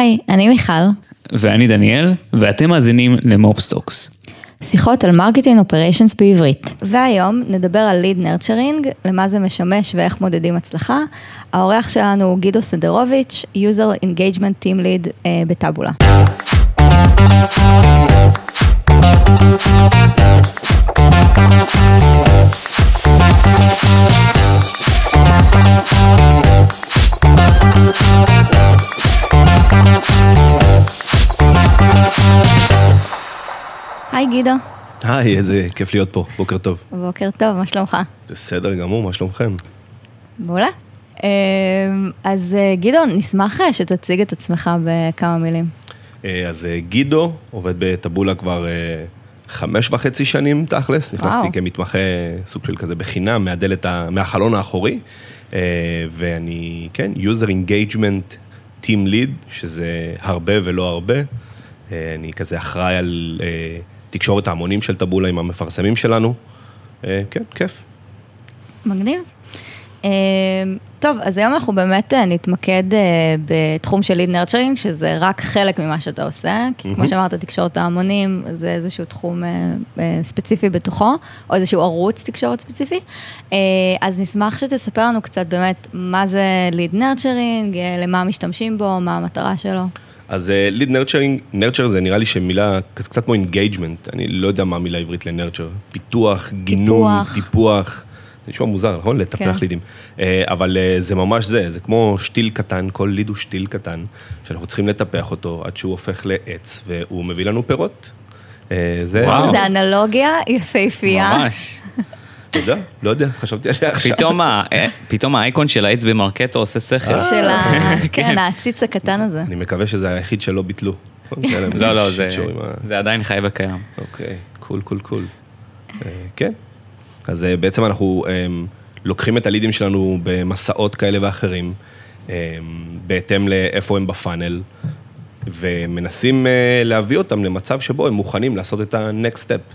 היי, 0.00 0.18
אני 0.28 0.48
מיכל. 0.48 0.72
ואני 1.32 1.66
דניאל, 1.66 2.14
ואתם 2.32 2.70
מאזינים 2.70 3.16
ל 3.22 3.30
MOPs 3.30 3.62
Talks. 3.62 4.10
שיחות 4.62 5.04
על 5.04 5.16
marketing 5.16 5.58
operations 5.58 6.14
בעברית. 6.14 6.74
והיום 6.82 7.42
נדבר 7.48 7.78
על 7.78 8.00
lead 8.00 8.18
nurturing, 8.18 8.88
למה 9.04 9.28
זה 9.28 9.38
משמש 9.38 9.94
ואיך 9.94 10.20
מודדים 10.20 10.56
הצלחה. 10.56 10.98
האורח 11.52 11.88
שלנו 11.88 12.24
הוא 12.24 12.38
גידו 12.38 12.62
סדרוביץ', 12.62 13.44
User 13.56 14.04
Engagement 14.04 14.64
Team 14.64 14.78
Lead 14.78 15.10
אה, 15.26 15.42
בטאבולה. 15.46 15.90
היי 34.12 34.26
גידו. 34.30 34.50
היי, 35.02 35.36
איזה 35.36 35.68
כיף 35.74 35.94
להיות 35.94 36.12
פה, 36.12 36.24
בוקר 36.36 36.58
טוב. 36.58 36.84
בוקר 36.90 37.30
טוב, 37.36 37.56
מה 37.56 37.66
שלומך? 37.66 37.96
בסדר 38.30 38.74
גמור, 38.74 39.02
מה 39.02 39.12
שלומכם? 39.12 39.56
מעולה. 40.38 40.66
אה, 41.24 41.28
אז 42.24 42.56
אה, 42.58 42.74
גדעון, 42.76 43.10
נשמח 43.16 43.60
אה, 43.60 43.72
שתציג 43.72 44.20
את 44.20 44.32
עצמך 44.32 44.70
בכמה 44.84 45.38
מילים. 45.38 45.64
אז 46.48 46.66
גידו 46.88 47.32
עובד 47.50 47.74
בטבולה 47.78 48.34
כבר 48.34 48.66
חמש 49.48 49.90
וחצי 49.90 50.24
שנים 50.24 50.66
תכלס, 50.66 51.14
נכנסתי 51.14 51.40
וואו. 51.40 51.52
כמתמחה 51.52 51.98
סוג 52.46 52.64
של 52.64 52.76
כזה 52.76 52.94
בחינם, 52.94 53.44
מהדלת, 53.44 53.86
מהחלון 54.10 54.54
האחורי, 54.54 54.98
ואני, 56.10 56.88
כן, 56.92 57.12
user 57.16 57.46
engagement 57.46 58.36
team 58.82 59.06
lead, 59.06 59.44
שזה 59.50 60.14
הרבה 60.20 60.52
ולא 60.64 60.88
הרבה. 60.88 61.14
אני 61.90 62.32
כזה 62.36 62.58
אחראי 62.58 62.96
על 62.96 63.40
תקשורת 64.10 64.48
ההמונים 64.48 64.82
של 64.82 64.96
טבולה 64.96 65.28
עם 65.28 65.38
המפרסמים 65.38 65.96
שלנו. 65.96 66.34
כן, 67.02 67.42
כיף. 67.54 67.84
מגניב. 68.86 69.22
אה, 70.04 70.10
טוב, 71.00 71.16
אז 71.22 71.38
היום 71.38 71.54
אנחנו 71.54 71.74
באמת 71.74 72.14
אה, 72.14 72.26
נתמקד 72.26 72.94
אה, 72.94 73.34
בתחום 73.44 74.02
של 74.02 74.14
ליד 74.14 74.30
נרצ'רינג, 74.30 74.76
שזה 74.76 75.18
רק 75.18 75.40
חלק 75.40 75.78
ממה 75.78 76.00
שאתה 76.00 76.24
עושה, 76.24 76.68
כי 76.78 76.94
כמו 76.94 77.08
שאמרת, 77.08 77.34
תקשורת 77.34 77.76
ההמונים 77.76 78.44
זה 78.52 78.68
איזשהו 78.68 79.04
תחום 79.04 79.44
אה, 79.44 79.48
אה, 79.98 80.20
ספציפי 80.22 80.70
בתוכו, 80.70 81.14
או 81.50 81.54
איזשהו 81.54 81.80
ערוץ 81.80 82.24
תקשורת 82.24 82.60
ספציפי. 82.60 83.00
אה, 83.52 83.58
אז 84.00 84.20
נשמח 84.20 84.58
שתספר 84.58 85.06
לנו 85.06 85.22
קצת 85.22 85.46
באמת 85.46 85.86
מה 85.92 86.26
זה 86.26 86.68
ליד 86.72 86.94
נרצ'רינג, 86.94 87.76
למה 87.98 88.24
משתמשים 88.24 88.78
בו, 88.78 89.00
מה 89.00 89.16
המטרה 89.16 89.56
שלו. 89.56 89.82
אז 90.30 90.52
lead 90.70 90.90
nurturing, 90.90 91.40
nurture 91.52 91.88
זה 91.88 92.00
נראה 92.00 92.18
לי 92.18 92.26
שמילה, 92.26 92.78
קצת 92.94 93.24
כמו 93.24 93.34
engagement, 93.34 94.08
אני 94.12 94.28
לא 94.28 94.46
יודע 94.46 94.64
מה 94.64 94.76
המילה 94.76 94.98
העברית 94.98 95.26
ל 95.26 95.31
nurture, 95.31 95.68
פיתוח, 95.92 96.52
גינון, 96.64 97.24
טיפוח. 97.24 97.34
טיפוח, 97.34 98.04
זה 98.46 98.52
נשמע 98.52 98.66
מוזר, 98.66 98.98
נכון? 98.98 99.18
לטפח 99.18 99.38
כן. 99.38 99.52
לידים. 99.60 99.78
אה, 100.20 100.42
אבל 100.46 100.76
אה, 100.76 100.96
זה 100.98 101.14
ממש 101.14 101.46
זה, 101.46 101.70
זה 101.70 101.80
כמו 101.80 102.16
שתיל 102.18 102.50
קטן, 102.50 102.88
כל 102.92 103.12
ליד 103.14 103.28
הוא 103.28 103.36
שתיל 103.36 103.66
קטן, 103.66 104.04
שאנחנו 104.44 104.66
צריכים 104.66 104.88
לטפח 104.88 105.30
אותו 105.30 105.62
עד 105.64 105.76
שהוא 105.76 105.92
הופך 105.92 106.26
לעץ, 106.26 106.82
והוא 106.86 107.24
מביא 107.24 107.44
לנו 107.44 107.66
פירות. 107.66 108.10
אה, 108.72 109.02
זה, 109.04 109.24
וואו. 109.26 109.50
זה 109.50 109.66
אנלוגיה 109.66 110.38
יפהפייה. 110.48 111.38
ממש. 111.38 111.80
תודה, 112.50 112.76
לא 113.02 113.10
יודע, 113.10 113.28
חשבתי 113.40 113.68
עליה 113.68 113.94
עכשיו. 113.94 114.16
פתאום 115.08 115.36
אה, 115.36 115.40
האייקון 115.40 115.68
של 115.68 115.84
העץ 115.84 116.04
ב 116.04 116.11
Marketo 116.11 116.58
עושה 116.58 116.80
שכל. 116.80 117.18
של 117.18 117.44
ה... 117.46 117.62
כן. 118.12 118.38
העציץ 118.38 118.82
הקטן 118.82 119.20
הזה. 119.20 119.42
אני 119.42 119.54
מקווה 119.54 119.86
שזה 119.86 120.08
היחיד 120.08 120.40
שלא 120.40 120.62
ביטלו. 120.62 120.94
לא, 121.74 121.92
לא, 121.92 122.10
זה- 122.10 122.16
shit 122.30 122.30
show 122.32 122.50
עם 122.50 122.56
ה- 122.58 122.86
זה 122.86 122.98
עדיין 122.98 123.22
חי 123.22 123.38
וקיים. 123.42 123.78
אוקיי, 123.98 124.36
cool, 124.60 124.80
cool, 124.82 124.98
cool. 125.00 125.22
אה, 126.06 126.10
כן. 126.36 126.52
אז 127.28 127.44
אה, 127.44 127.56
בעצם 127.56 127.84
אנחנו 127.84 128.24
אה, 128.28 128.46
לוקחים 129.04 129.36
את 129.36 129.46
הלידים 129.46 129.72
שלנו 129.72 130.18
במסעות 130.22 130.94
כאלה 130.94 131.18
ואחרים, 131.22 131.72
אה, 132.30 132.56
בהתאם 133.06 133.48
לאיפה 133.48 133.96
הם 133.96 134.06
ב 134.06 134.13
funnel, 134.13 134.62
ומנסים 135.46 136.46
אה, 136.46 136.82
להביא 136.84 137.18
אותם 137.18 137.44
למצב 137.44 137.80
שבו 137.80 138.06
הם 138.06 138.14
מוכנים 138.14 138.56
לעשות 138.56 138.80
את 138.80 138.94
ה-next 138.94 139.38
step. 139.38 139.74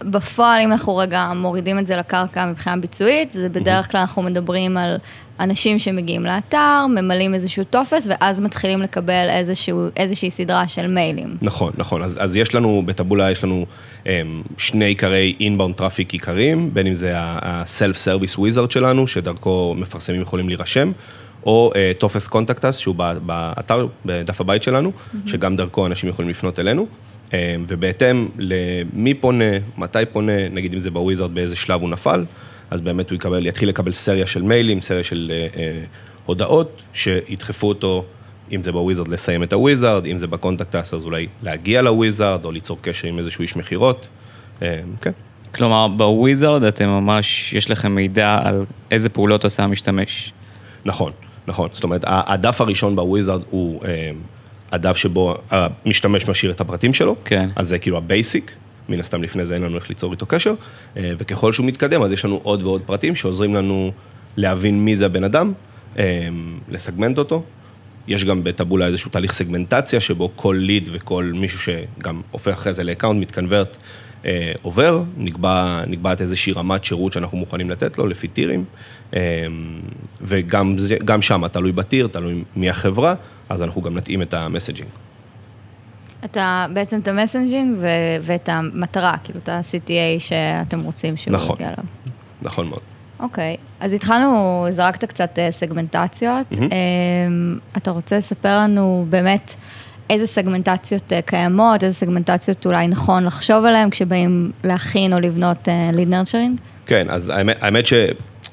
כשבפועל, 0.00 0.62
אם 0.62 0.72
אנחנו 0.72 0.96
רגע 0.96 1.32
מורידים 1.36 1.78
את 1.78 1.86
זה 1.86 1.96
לקרקע 1.96 2.46
מבחינה 2.46 2.76
ביצועית, 2.76 3.32
זה 3.32 3.48
בדרך 3.48 3.90
כלל 3.90 4.00
אנחנו 4.00 4.22
מדברים 4.22 4.76
על 4.76 4.96
אנשים 5.40 5.78
שמגיעים 5.78 6.24
לאתר, 6.24 6.86
ממלאים 6.88 7.34
איזשהו 7.34 7.64
טופס, 7.64 8.06
ואז 8.10 8.40
מתחילים 8.40 8.82
לקבל 8.82 9.26
איזשהו, 9.30 9.86
איזושהי 9.96 10.30
סדרה 10.30 10.68
של 10.68 10.86
מיילים. 10.86 11.36
נכון, 11.42 11.72
נכון. 11.76 12.02
אז, 12.02 12.18
אז 12.22 12.36
יש 12.36 12.54
לנו, 12.54 12.82
בטבולה 12.86 13.30
יש 13.30 13.44
לנו 13.44 13.66
um, 14.04 14.06
שני 14.58 14.84
עיקרי 14.84 15.34
inbound 15.40 15.74
traffic 15.74 16.12
עיקריים, 16.12 16.74
בין 16.74 16.86
אם 16.86 16.94
זה 16.94 17.12
ה-self-service 17.16 18.38
wizard 18.38 18.70
שלנו, 18.70 19.06
שדרכו 19.06 19.74
מפרסמים 19.78 20.20
יכולים 20.20 20.48
להירשם, 20.48 20.92
או 21.46 21.70
uh, 21.72 22.00
טופס 22.00 22.26
contact 22.26 22.61
us, 22.61 22.76
שהוא 22.76 22.94
באתר, 23.22 23.86
בדף 24.04 24.40
הבית 24.40 24.62
שלנו, 24.62 24.92
mm-hmm. 24.92 25.30
שגם 25.30 25.56
דרכו 25.56 25.86
אנשים 25.86 26.08
יכולים 26.08 26.30
לפנות 26.30 26.58
אלינו. 26.58 26.86
Um, 27.28 27.30
ובהתאם 27.68 28.28
למי 28.38 29.14
פונה, 29.14 29.44
מתי 29.78 29.98
פונה, 30.12 30.48
נגיד 30.48 30.72
אם 30.72 30.78
זה 30.78 30.90
ב 30.90 30.96
wizard, 30.96 31.34
באיזה 31.34 31.56
שלב 31.56 31.80
הוא 31.80 31.90
נפל, 31.90 32.24
אז 32.70 32.80
באמת 32.80 33.10
הוא 33.10 33.16
יקבל, 33.16 33.46
יתחיל 33.46 33.68
לקבל 33.68 33.92
סריה 33.92 34.26
של 34.26 34.42
מיילים, 34.42 34.82
סריה 34.82 35.04
של 35.04 35.32
uh, 35.32 35.54
uh, 35.54 35.58
הודעות, 36.26 36.82
שידחפו 36.92 37.68
אותו 37.68 38.04
אם 38.52 38.64
זה 38.64 38.72
ב 38.72 38.77
wizard 38.77 39.08
לסיים 39.08 39.42
את 39.42 39.52
ה 39.52 39.59
wizard, 39.59 40.06
אם 40.06 40.18
זה 40.18 40.26
ב 40.26 40.32
contact 40.32 40.74
us 40.74 40.94
אז 40.94 41.04
אולי 41.04 41.26
להגיע 41.42 41.82
ל 41.82 41.90
wizard, 41.90 42.44
או 42.44 42.52
ליצור 42.52 42.78
קשר 42.80 43.08
עם 43.08 43.18
איזשהו 43.18 43.42
איש 43.42 43.56
מכירות. 43.56 44.06
אה, 44.62 44.80
כן, 45.00 45.10
כלומר, 45.54 45.88
ב 45.88 45.99
wizard 45.99 46.62
אתם 46.62 46.88
ממש, 46.88 47.52
יש 47.52 47.70
לכם 47.70 47.94
מידע 47.94 48.38
על 48.44 48.64
איזה 48.90 49.08
פעולות 49.08 49.44
עושה 49.44 49.62
המשתמש. 49.62 50.32
נכון, 50.84 51.12
נכון. 51.46 51.68
זאת 51.72 51.84
אומרת, 51.84 52.04
הדף 52.06 52.60
הראשון 52.60 52.96
ב 52.96 53.03
wizard 53.03 53.42
הוא 53.50 53.84
אה, 53.84 54.10
הדף 54.72 54.96
שבו 54.96 55.36
המשתמש 55.50 56.28
משאיר 56.28 56.52
את 56.52 56.60
הפרטים 56.60 56.94
שלו. 56.94 57.16
כן. 57.24 57.50
אז 57.56 57.68
זה 57.68 57.78
כאילו 57.78 57.96
ה 57.96 58.04
basic, 58.04 58.52
מן 58.88 59.00
הסתם 59.00 59.22
לפני 59.22 59.44
זה 59.44 59.54
אין 59.54 59.62
לנו 59.62 59.76
איך 59.76 59.88
ליצור 59.88 60.12
איתו 60.12 60.26
קשר, 60.26 60.54
אה, 60.96 61.12
וככל 61.18 61.52
שהוא 61.52 61.66
מתקדם, 61.66 62.02
אז 62.02 62.12
יש 62.12 62.24
לנו 62.24 62.40
עוד 62.42 62.62
ועוד 62.62 62.82
פרטים 62.86 63.14
שעוזרים 63.14 63.54
לנו 63.54 63.92
להבין 64.36 64.84
מי 64.84 64.96
זה 64.96 65.06
הבן 65.06 65.24
אדם, 65.24 65.52
אה, 65.98 66.28
לסגמנט 66.68 67.18
אותו. 67.18 67.42
יש 68.08 68.24
גם 68.24 68.44
בטבולה 68.44 68.86
איזשהו 68.86 69.10
תהליך 69.10 69.32
סגמנטציה, 69.32 70.00
שבו 70.00 70.30
כל 70.36 70.56
ליד 70.60 70.88
וכל 70.92 71.32
מישהו 71.34 71.58
שגם 71.58 72.20
הופך 72.30 72.52
אחרי 72.52 72.74
זה 72.74 72.84
ל 72.84 72.88
account, 72.88 73.20
מתקנברט, 73.20 73.76
אה, 74.24 74.52
עובר, 74.62 75.02
נקבע, 75.16 75.82
נקבעת 75.86 76.20
איזושהי 76.20 76.52
רמת 76.52 76.84
שירות 76.84 77.12
שאנחנו 77.12 77.38
מוכנים 77.38 77.70
לתת 77.70 77.98
לו, 77.98 78.06
לפי 78.06 78.28
טירים, 78.28 78.60
אה, 78.60 78.64
וגם 80.20 80.78
זה- 80.78 80.96
גם 81.04 81.22
שם, 81.22 81.48
תלוי 81.48 81.72
ב 81.72 81.78
tier, 81.78 82.06
תלוי 82.06 82.44
מי 82.56 82.70
החברה, 82.70 83.14
אז 83.48 83.62
אנחנו 83.62 83.82
גם 83.82 83.94
נתאים 83.96 84.22
את 84.22 84.34
ה 84.34 84.39
messaging. 84.39 84.88
אתה 86.24 86.66
בעצם 86.72 87.00
את 87.00 87.08
ה 87.08 87.15
messaging 87.15 87.76
ו- 87.80 87.86
ואת 88.22 88.48
המטרה, 88.48 89.14
כאילו 89.24 89.38
את 89.38 89.48
ה-CTA 89.48 90.18
שאתם 90.20 90.80
רוצים 90.80 91.16
שהוא 91.16 91.34
נכון. 91.34 91.56
יגיע 91.56 91.66
אליו. 91.68 91.84
נכון 92.42 92.66
מאוד. 92.66 92.80
אוקיי, 93.20 93.56
אז 93.80 93.92
התחלנו, 93.92 94.66
זרקת 94.70 95.04
קצת 95.04 95.38
אה, 95.38 95.50
סגמנטציות. 95.50 96.46
אמ, 96.52 96.68
אתה 97.76 97.90
רוצה 97.90 98.18
לספר 98.18 98.58
לנו 98.58 99.06
באמת 99.08 99.54
איזה 100.10 100.26
סגמנטציות 100.26 101.12
אה, 101.12 101.22
קיימות, 101.22 101.84
איזה 101.84 101.94
סגמנטציות 101.96 102.66
אולי 102.66 102.88
נכון 102.88 103.24
לחשוב 103.24 103.64
עליהן 103.64 103.90
כשבאים 103.90 104.52
להכין 104.64 105.12
או 105.12 105.20
לבנות 105.20 105.68
lead 105.92 106.08
nurturing? 106.08 106.58
כן, 106.86 107.06
אז 107.10 107.28
האמת, 107.28 107.62
האמת 107.62 107.86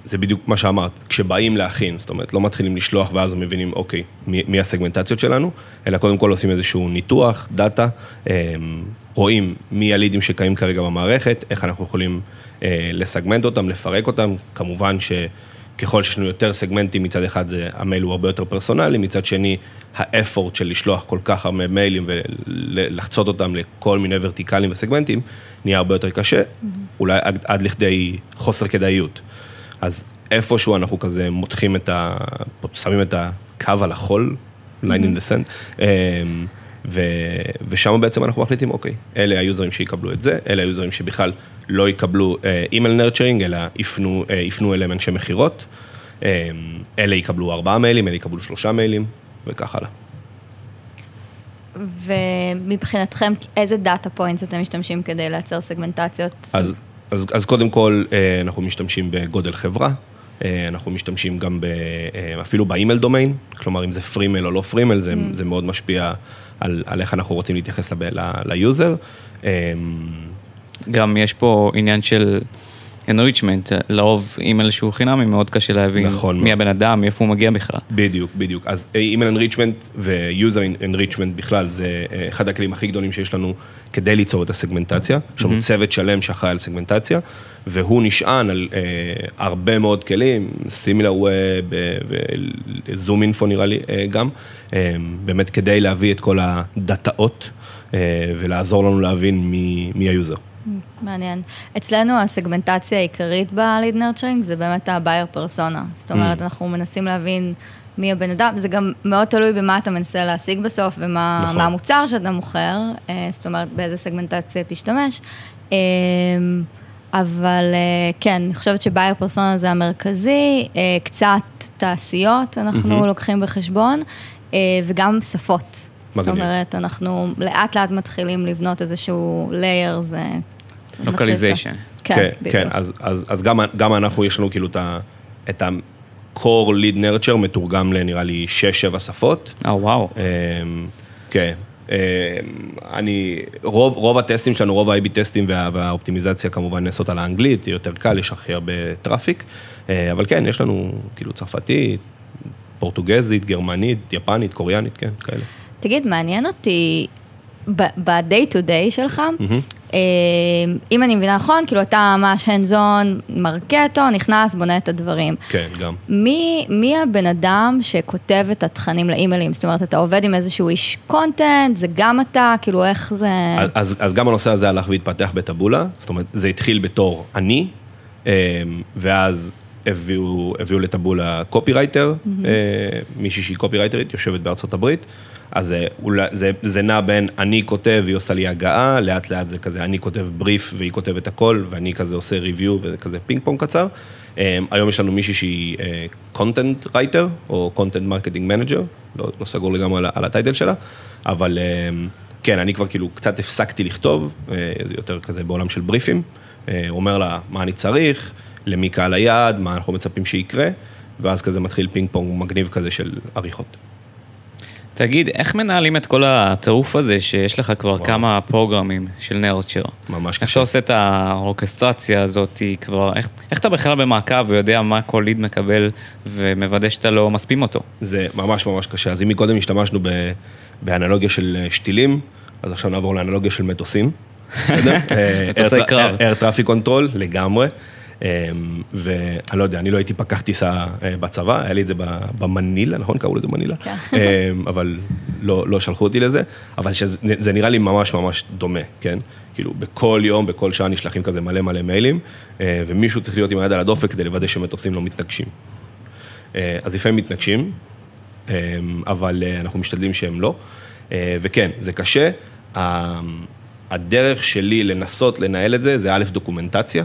שזה 0.06 0.18
בדיוק 0.18 0.48
מה 0.48 0.58
שאמרת, 0.58 1.04
כשבאים 1.10 1.58
להכין, 1.58 1.98
זאת 1.98 2.10
אומרת, 2.10 2.34
לא 2.34 2.42
מתחילים 2.42 2.78
לשלוח 2.78 3.14
ואז 3.14 3.34
מבינים, 3.34 3.74
אוקיי, 3.74 4.04
מי, 4.28 4.44
מי 4.48 4.60
הסגמנטציות 4.60 5.20
שלנו, 5.20 5.52
אלא 5.88 5.98
קודם 5.98 6.18
כל 6.18 6.32
עושים 6.32 6.52
איזשהו 6.52 6.90
ניתוח, 6.90 7.48
דאטה, 7.52 7.88
אה, 8.30 8.56
רואים 9.14 9.56
מי 9.72 9.94
הלידים 9.94 10.22
שקיימים 10.22 10.56
כרגע 10.56 10.82
במערכת, 10.82 11.46
איך 11.50 11.64
אנחנו 11.64 11.84
יכולים 11.84 12.22
אה, 12.64 12.90
לסגמנט 12.94 13.46
אותם, 13.46 13.70
לפרק 13.70 14.08
אותם, 14.08 14.36
כמובן 14.56 14.98
שככל 15.00 16.04
שיש 16.04 16.18
לנו 16.18 16.28
יותר 16.28 16.54
סגמנטים, 16.54 17.04
מצד 17.04 17.24
אחד 17.24 17.50
זה, 17.50 17.70
המייל 17.74 18.04
הוא 18.04 18.12
הרבה 18.12 18.30
יותר 18.30 18.46
פרסונלי, 18.46 18.98
מצד 18.98 19.26
שני, 19.26 19.58
האפורט 19.96 20.56
של 20.56 20.68
לשלוח 20.68 21.04
כל 21.04 21.20
כך 21.24 21.46
הרבה 21.46 21.68
מיילים 21.68 22.08
ולחצות 22.08 23.28
אותם 23.28 23.56
לכל 23.56 24.00
מיני 24.00 24.16
ורטיקלים 24.22 24.72
וסגמנטים, 24.72 25.22
נהיה 25.66 25.78
הרבה 25.78 25.96
יותר 25.96 26.10
קשה, 26.10 26.42
אולי 27.00 27.20
עד, 27.22 27.40
עד 27.48 27.62
לכדי 27.62 28.18
חוסר 28.36 28.68
כדאיות. 28.68 29.22
אז 29.86 30.04
איפשהו 30.32 30.76
אנחנו 30.76 31.00
כזה 31.00 31.30
מותחים 31.30 31.76
את 31.76 31.90
ה... 31.90 32.18
שמים 32.74 33.02
את 33.02 33.14
הקו 33.14 33.84
על 33.84 33.92
החול, 33.92 34.36
line 34.84 34.88
in 34.88 35.18
the 35.18 35.30
sand, 35.30 35.50
אמ, 35.80 36.46
ו... 36.86 37.02
ושם 37.70 38.02
בעצם 38.02 38.24
אנחנו 38.24 38.42
מחליטים, 38.42 38.72
אוקיי, 38.72 38.94
אלה 39.18 39.40
היוזרים 39.40 39.72
שיקבלו 39.72 40.12
את 40.12 40.22
זה, 40.22 40.38
אלה 40.50 40.64
היוזרים 40.64 40.92
שבכלל 40.92 41.32
לא 41.70 41.90
יקבלו 41.90 42.38
email 42.72 42.94
nurturing, 42.96 43.44
אלא 43.44 43.58
יפנו, 43.76 44.26
אה, 44.30 44.36
יפנו 44.36 44.74
אליהם 44.74 44.92
אנשי 44.92 45.12
מכירות, 45.12 45.66
אמ, 46.24 46.28
אלה 47.00 47.16
יקבלו 47.16 47.52
ארבעה 47.52 47.78
מיילים, 47.80 48.08
אלה 48.08 48.16
יקבלו 48.16 48.40
שלושה 48.40 48.72
מיילים, 48.72 49.06
וכך 49.48 49.76
הלאה. 49.76 49.90
ומבחינתכם, 52.06 53.34
איזה 53.58 53.78
data 53.78 54.10
points 54.10 54.44
אתם 54.44 54.62
משתמשים 54.62 55.04
כדי 55.04 55.30
לייצר 55.30 55.62
סגמנטציות? 55.62 56.50
אז, 56.54 56.76
אז, 57.16 57.26
אז 57.34 57.46
קודם 57.46 57.70
כל, 57.70 58.04
אה, 58.14 58.42
אנחנו 58.42 58.62
משתמשים 58.62 59.12
בגודל 59.12 59.52
חברה, 59.52 59.92
אה, 60.46 60.66
אנחנו 60.68 60.92
משתמשים 60.92 61.38
גם 61.38 61.62
ב, 61.62 61.66
אה, 61.66 62.42
אפילו 62.42 62.66
ב 62.66 62.71
email 62.71 63.00
domain, 63.00 63.34
כלומר, 63.58 63.84
אם 63.86 63.92
זה 63.92 64.02
free 64.02 64.24
mail 64.24 64.46
או 64.46 64.52
לא 64.52 64.62
free 64.62 64.78
mail, 64.78 65.00
זה, 65.00 65.14
mm. 65.14 65.36
זה 65.36 65.46
מאוד 65.46 65.64
משפיע 65.64 66.14
על, 66.60 66.84
על 66.86 67.02
איך 67.02 67.14
אנחנו 67.14 67.36
רוצים 67.36 67.56
להתייחס 67.56 67.94
ל 68.46 68.54
user. 68.54 68.96
גם 70.92 71.18
יש 71.18 71.34
פה 71.34 71.72
עניין 71.76 72.02
של 72.02 72.42
enrichment, 73.10 73.74
לרוב 73.90 74.36
אימייל 74.40 74.72
שהוא 74.72 74.94
חינמי, 74.94 75.26
מאוד 75.26 75.50
קשה 75.50 75.74
להבין 75.74 76.08
נכון 76.08 76.40
מי 76.40 76.52
הבן 76.52 76.68
אדם, 76.68 77.02
מאיפה 77.02 77.26
הוא 77.26 77.32
מגיע 77.32 77.52
בכלל. 77.52 77.80
בדיוק, 77.92 78.32
בדיוק. 78.38 78.64
אז 78.68 78.88
email 78.96 79.38
enrichment 79.38 79.90
ו-user 79.96 80.84
enrichment 80.84 81.30
בכלל, 81.36 81.68
זה 81.70 82.06
אה, 82.12 82.28
אחד 82.28 82.50
הכלים 82.50 82.74
הכי 82.74 82.88
גדולים 82.88 83.12
שיש 83.12 83.34
לנו 83.34 83.54
כדי 83.94 84.16
ליצור 84.16 84.44
את 84.44 84.50
הסגמנטציה. 84.50 85.20
יש 85.38 85.46
לנו 85.46 85.58
mm-hmm. 85.58 85.62
צוות 85.62 85.92
שלם 85.92 86.22
שאחראי 86.22 86.52
על 86.52 86.58
סגמנטציה, 86.58 87.20
והוא 87.68 88.04
נשען 88.04 88.50
על 88.50 88.68
אה, 88.74 88.80
הרבה 89.38 89.80
מאוד 89.80 90.04
כלים, 90.04 90.50
Similarweb 90.68 91.14
ו 91.14 91.30
ZoomInfo 92.88 93.46
נראה 93.48 93.66
לי 93.66 93.80
אה, 93.90 94.06
גם, 94.10 94.30
אה, 94.74 94.96
באמת 95.26 95.50
כדי 95.50 95.82
להביא 95.82 96.14
את 96.14 96.20
כל 96.20 96.40
הדאטאות 96.42 97.50
אה, 97.94 98.00
ולעזור 98.40 98.84
לנו 98.84 99.00
להבין 99.00 99.40
מי, 99.40 99.92
מי 99.96 100.10
ה 100.10 100.14
user. 100.14 100.36
מעניין. 101.02 101.42
אצלנו 101.78 102.14
הסגמנטציה 102.14 102.98
העיקרית 102.98 103.54
ב-lead 103.54 103.96
nurturing 103.96 104.42
זה 104.42 104.56
באמת 104.56 104.90
ה-buyer 104.90 105.38
persona. 105.38 105.80
זאת 105.94 106.12
אומרת, 106.12 106.42
mm. 106.42 106.44
אנחנו 106.44 106.68
מנסים 106.68 107.06
להבין 107.06 107.54
מי 107.98 108.12
הבן 108.12 108.30
אדם, 108.30 108.54
זה 108.56 108.68
גם 108.68 108.92
מאוד 109.06 109.28
תלוי 109.28 109.54
במה 109.54 109.78
אתה 109.78 109.92
מנסה 109.92 110.26
להשיג 110.26 110.60
בסוף 110.60 110.96
ומה 110.98 111.42
נכון. 111.44 111.62
המוצר 111.62 112.06
שאתה 112.06 112.32
מוכר, 112.32 112.80
אה, 113.10 113.30
זאת 113.32 113.46
אומרת, 113.46 113.68
באיזה 113.76 113.98
סגמנטציה 113.98 114.64
תשתמש. 114.64 115.22
אה, 115.72 115.78
אבל 117.14 117.64
אה, 117.74 118.12
כן, 118.20 118.42
אני 118.46 118.54
חושבת 118.54 118.82
ש 118.82 118.91
buyer 118.91 119.14
persona 119.14 119.58
זה 119.58 119.72
המרכזי, 119.72 120.68
קצת 121.04 121.42
תעשיות 121.78 122.58
אנחנו 122.58 123.04
mm-hmm. 123.04 123.08
לוקחים 123.08 123.42
בחשבון, 123.42 124.02
וגם 124.84 125.22
שפות. 125.22 125.88
זאת 126.12 126.28
אומרת, 126.28 126.76
אנחנו 126.76 127.34
לאט 127.38 127.76
לאט 127.76 127.92
מתחילים 127.92 128.46
לבנות 128.46 128.82
איזשהו 128.82 129.52
layer, 129.52 130.02
זה 130.02 130.22
localization. 131.04 131.74
כן, 132.04 132.16
כן, 132.16 132.30
בדיוק. 132.42 132.56
כן, 132.56 132.68
אז, 132.72 132.94
אז, 133.00 133.26
אז 133.28 133.44
גם, 133.44 133.60
גם 133.76 133.94
אנחנו, 133.94 134.26
יש 134.26 134.40
לנו 134.40 134.50
כאילו 134.50 134.68
את 135.50 135.62
ה-core 135.62 136.72
lead 136.72 136.96
nurture 136.96 137.36
מתורגם 137.36 137.94
לנראה 137.94 138.24
לי 138.24 138.46
6-7 138.96 139.00
שפות. 139.00 139.54
אה, 139.66 139.72
oh, 139.72 139.74
וואו. 139.74 140.10
Wow. 140.16 140.20
כן. 141.30 141.54
אמ, 141.90 141.96
אני, 142.94 143.42
רוב, 143.64 143.96
רוב 143.98 144.18
הטסטים 144.18 144.54
שלנו, 144.54 144.74
רוב 144.74 144.90
ה-AB 144.90 145.10
טסטים 145.10 145.46
וה, 145.48 145.70
והאופטימיזציה 145.74 146.50
כמובן 146.50 146.84
נעשות 146.84 147.10
על 147.10 147.20
האנגלית, 147.20 147.68
יותר 147.68 147.94
קל, 147.94 148.18
יש 148.18 148.32
הכי 148.32 148.54
הרבה 148.54 148.74
traffic, 149.02 149.44
אה, 149.90 150.12
אבל 150.12 150.26
כן, 150.26 150.46
יש 150.48 150.62
לנו 150.62 150.92
כאילו 151.16 151.34
צרפתית, 151.34 152.00
פורטוגזית, 152.80 153.46
גרמנית, 153.46 154.14
יפנית, 154.14 154.54
קוריאנית, 154.54 154.98
כן, 154.98 155.10
כאלה. 155.20 155.44
תגיד, 155.80 156.08
מעניין 156.08 156.46
אותי, 156.46 157.08
ב-day 157.68 158.54
to 158.54 158.68
day 158.68 158.92
שלך, 158.92 159.22
mm-hmm. 159.40 159.96
אם 160.92 161.04
אני 161.04 161.16
מבינה 161.16 161.36
נכון, 161.36 161.64
כאילו 161.68 161.82
אתה 161.82 162.16
ממש 162.20 162.50
hands 162.50 162.72
on, 162.72 163.22
Marketo, 163.30 164.10
נכנס, 164.10 164.56
בונה 164.56 164.78
את 164.78 164.90
הדברים. 164.90 165.36
כן, 165.50 165.68
גם. 165.80 165.96
מי, 166.10 166.66
מי 166.70 166.98
הבן 166.98 167.26
אדם 167.26 167.78
שכותב 167.82 168.46
את 168.52 168.64
התכנים 168.64 169.10
לאימיילים? 169.10 169.54
זאת 169.54 169.66
אומרת, 169.66 169.84
אתה 169.84 169.98
עובד 169.98 170.24
עם 170.24 170.34
איזשהו 170.34 170.70
איש 170.70 170.98
content, 171.08 171.78
זה 171.78 171.88
גם 171.96 172.22
אתה, 172.22 172.56
כאילו 172.62 172.86
איך 172.86 173.14
זה... 173.14 173.30
אז, 173.74 173.96
אז, 174.00 174.14
גם 174.14 174.28
הנושא 174.28 174.52
הזה 174.52 174.70
הלך 174.70 174.90
והתפתח 174.90 175.32
בטבולה, 175.34 175.86
זאת 175.98 176.10
אומרת, 176.10 176.26
זה 176.34 176.48
התחיל 176.48 176.80
בתור 176.80 177.26
אני, 177.36 177.68
אמ, 178.26 178.32
ואז 178.96 179.52
הביאו, 179.86 180.54
הביאו 180.60 180.80
לטבולה 180.80 181.44
קופירייטר, 181.50 182.14
mm-hmm. 182.14 182.30
מישהי 183.18 183.44
שהיא 183.44 183.58
קופירייטרית, 183.58 184.14
יושבת 184.14 184.40
בארצות 184.40 184.74
הברית. 184.74 185.06
אז 185.56 185.68
זה, 185.68 185.88
זה, 186.32 186.52
זה 186.62 186.82
נע 186.82 187.02
בין 187.02 187.28
אני 187.38 187.62
כותב, 187.66 188.02
והיא 188.06 188.16
עושה 188.16 188.34
לי 188.34 188.48
הגהה, 188.48 189.00
לאט 189.02 189.30
לאט 189.30 189.50
זה 189.50 189.58
כזה, 189.58 189.84
אני 189.84 190.00
כותב 190.00 190.28
בריף 190.38 190.74
והיא 190.78 190.92
כותבת 190.92 191.28
הכל, 191.28 191.66
ואני 191.70 191.94
כזה 191.94 192.16
עושה 192.16 192.40
review 192.40 192.78
וזה 192.82 192.98
כזה 192.98 193.20
פינג 193.20 193.42
פונג 193.44 193.60
קצר. 193.60 193.88
אמ, 194.38 194.66
היום 194.72 194.90
יש 194.90 195.00
לנו 195.00 195.12
מישהי 195.12 195.34
שהיא 195.34 195.78
content 196.32 196.86
uh, 196.86 196.90
writer, 196.96 197.28
או 197.50 197.72
content 197.74 198.04
marketing 198.04 198.48
manager, 198.48 198.82
לא 199.16 199.46
סגור 199.46 199.74
לגמרי 199.74 199.98
על, 199.98 200.06
על 200.16 200.26
הטייטל 200.26 200.54
שלה, 200.54 200.74
אבל 201.26 201.58
um, 201.58 202.10
כן, 202.44 202.60
אני 202.60 202.74
כבר 202.74 202.88
כאילו 202.88 203.10
קצת 203.10 203.40
הפסקתי 203.40 203.84
לכתוב, 203.84 204.34
uh, 204.48 204.52
זה 204.84 204.94
יותר 204.98 205.20
כזה 205.20 205.44
בעולם 205.44 205.70
של 205.70 205.82
בריפים, 205.82 206.22
uh, 206.66 206.70
אומר 206.90 207.18
לה 207.18 207.40
מה 207.50 207.64
אני 207.64 207.72
צריך, 207.72 208.34
למי 208.66 208.90
קהל 208.90 209.14
היעד, 209.14 209.60
מה 209.60 209.74
אנחנו 209.74 209.94
מצפים 209.94 210.26
שיקרה, 210.26 210.70
ואז 211.20 211.42
כזה 211.42 211.60
מתחיל 211.60 211.88
פינג 211.88 212.10
פונג 212.12 212.44
מגניב 212.44 212.68
כזה 212.68 212.92
של 212.92 213.14
עריכות. 213.36 213.78
תגיד, 214.96 215.30
איך 215.30 215.56
מנהלים 215.56 215.96
את 215.96 216.06
כל 216.06 216.24
הטירוף 216.26 216.96
הזה 216.96 217.20
שיש 217.20 217.60
לך 217.60 217.74
כבר 217.80 217.90
וואו. 217.90 218.04
כמה 218.04 218.42
פרוגרמים 218.42 219.08
של 219.20 219.38
נרצ'ר? 219.38 219.82
ממש 220.10 220.38
קשה. 220.38 220.44
איך 220.44 220.52
אתה 220.52 220.60
עושה 220.60 220.80
את 220.80 220.90
האורקסטרציה 220.90 222.22
הזאת 222.22 222.62
כבר, 222.82 223.14
איך, 223.16 223.30
איך 223.52 223.60
אתה 223.60 223.70
בכלל 223.70 223.96
במעקב 223.96 224.46
ויודע 224.48 224.82
מה 224.82 225.02
כל 225.02 225.24
ליד 225.26 225.40
מקבל 225.40 225.92
ומוודא 226.28 226.90
שאתה 226.90 227.12
לא 227.12 227.30
מספים 227.30 227.62
אותו? 227.62 227.80
זה 228.02 228.28
ממש 228.36 228.66
ממש 228.66 228.88
קשה. 228.88 229.12
אז 229.12 229.22
אם 229.22 229.28
מקודם 229.28 229.58
השתמשנו 229.58 230.00
ב, 230.02 230.32
באנלוגיה 230.82 231.30
של 231.30 231.58
אה, 231.60 231.68
שתילים, 231.70 232.20
אז 232.64 232.72
עכשיו 232.72 232.92
נעבור 232.92 233.16
לאנלוגיה 233.16 233.52
של 233.52 233.64
מטוסים. 233.64 234.12
בסדר? 235.56 236.18
air 236.18 236.42
traffic 236.42 236.68
control 236.68 237.12
לגמרי. 237.14 237.68
אמ, 238.22 238.28
ואני 238.94 239.60
לא 239.60 239.64
יודע, 239.64 239.80
אני 239.80 239.92
לא 239.92 239.98
הייתי 239.98 240.14
פקח 240.14 240.42
טיסה 240.42 240.86
אה, 241.04 241.18
בצבא, 241.18 241.62
היה 241.62 241.74
לי 241.74 241.82
את 241.82 241.88
זה 241.88 241.94
במנילה, 242.38 242.98
נכון? 242.98 243.18
קראו 243.18 243.36
לזה 243.36 243.48
מנילה? 243.48 243.76
כן. 243.76 243.96
אמ, 244.14 244.68
אבל 244.68 244.98
לא, 245.42 245.66
לא 245.68 245.80
שלחו 245.80 246.04
אותי 246.04 246.20
לזה, 246.20 246.42
אבל 246.78 246.94
שזה 246.94 247.54
נראה 247.54 247.70
לי 247.70 247.78
ממש 247.78 248.14
ממש 248.14 248.44
דומה, 248.58 248.80
כן? 249.02 249.20
כאילו, 249.54 249.74
בכל 249.74 250.22
יום, 250.24 250.46
בכל 250.46 250.72
שעה 250.72 250.88
נשלחים 250.88 251.24
כזה 251.24 251.42
מלא 251.42 251.62
מלא 251.62 251.82
מיילים, 251.82 252.20
אה, 252.62 252.84
ומישהו 252.88 253.22
צריך 253.22 253.38
להיות 253.38 253.52
עם 253.52 253.58
היד 253.58 253.72
על 253.72 253.80
הדופק 253.80 254.12
כדי 254.12 254.24
לוודא 254.24 254.48
שמטוסים 254.48 254.94
לא 254.94 255.02
מתנגשים. 255.02 255.48
אה, 256.56 256.78
אז 256.84 256.96
לפעמים 256.96 257.16
מתנגשים, 257.16 257.72
אמ, 258.50 258.54
אבל 259.08 259.44
אנחנו 259.60 259.80
משתדלים 259.80 260.14
שהם 260.14 260.42
לא. 260.42 260.56
וכן, 261.42 261.72
זה 261.80 261.94
קשה. 261.94 262.32
הדרך 263.92 264.44
שלי 264.44 264.84
לנסות 264.84 265.40
לנהל 265.40 265.76
את 265.76 265.84
זה, 265.84 265.98
זה 265.98 266.16
א', 266.16 266.24
דוקומנטציה. 266.32 267.04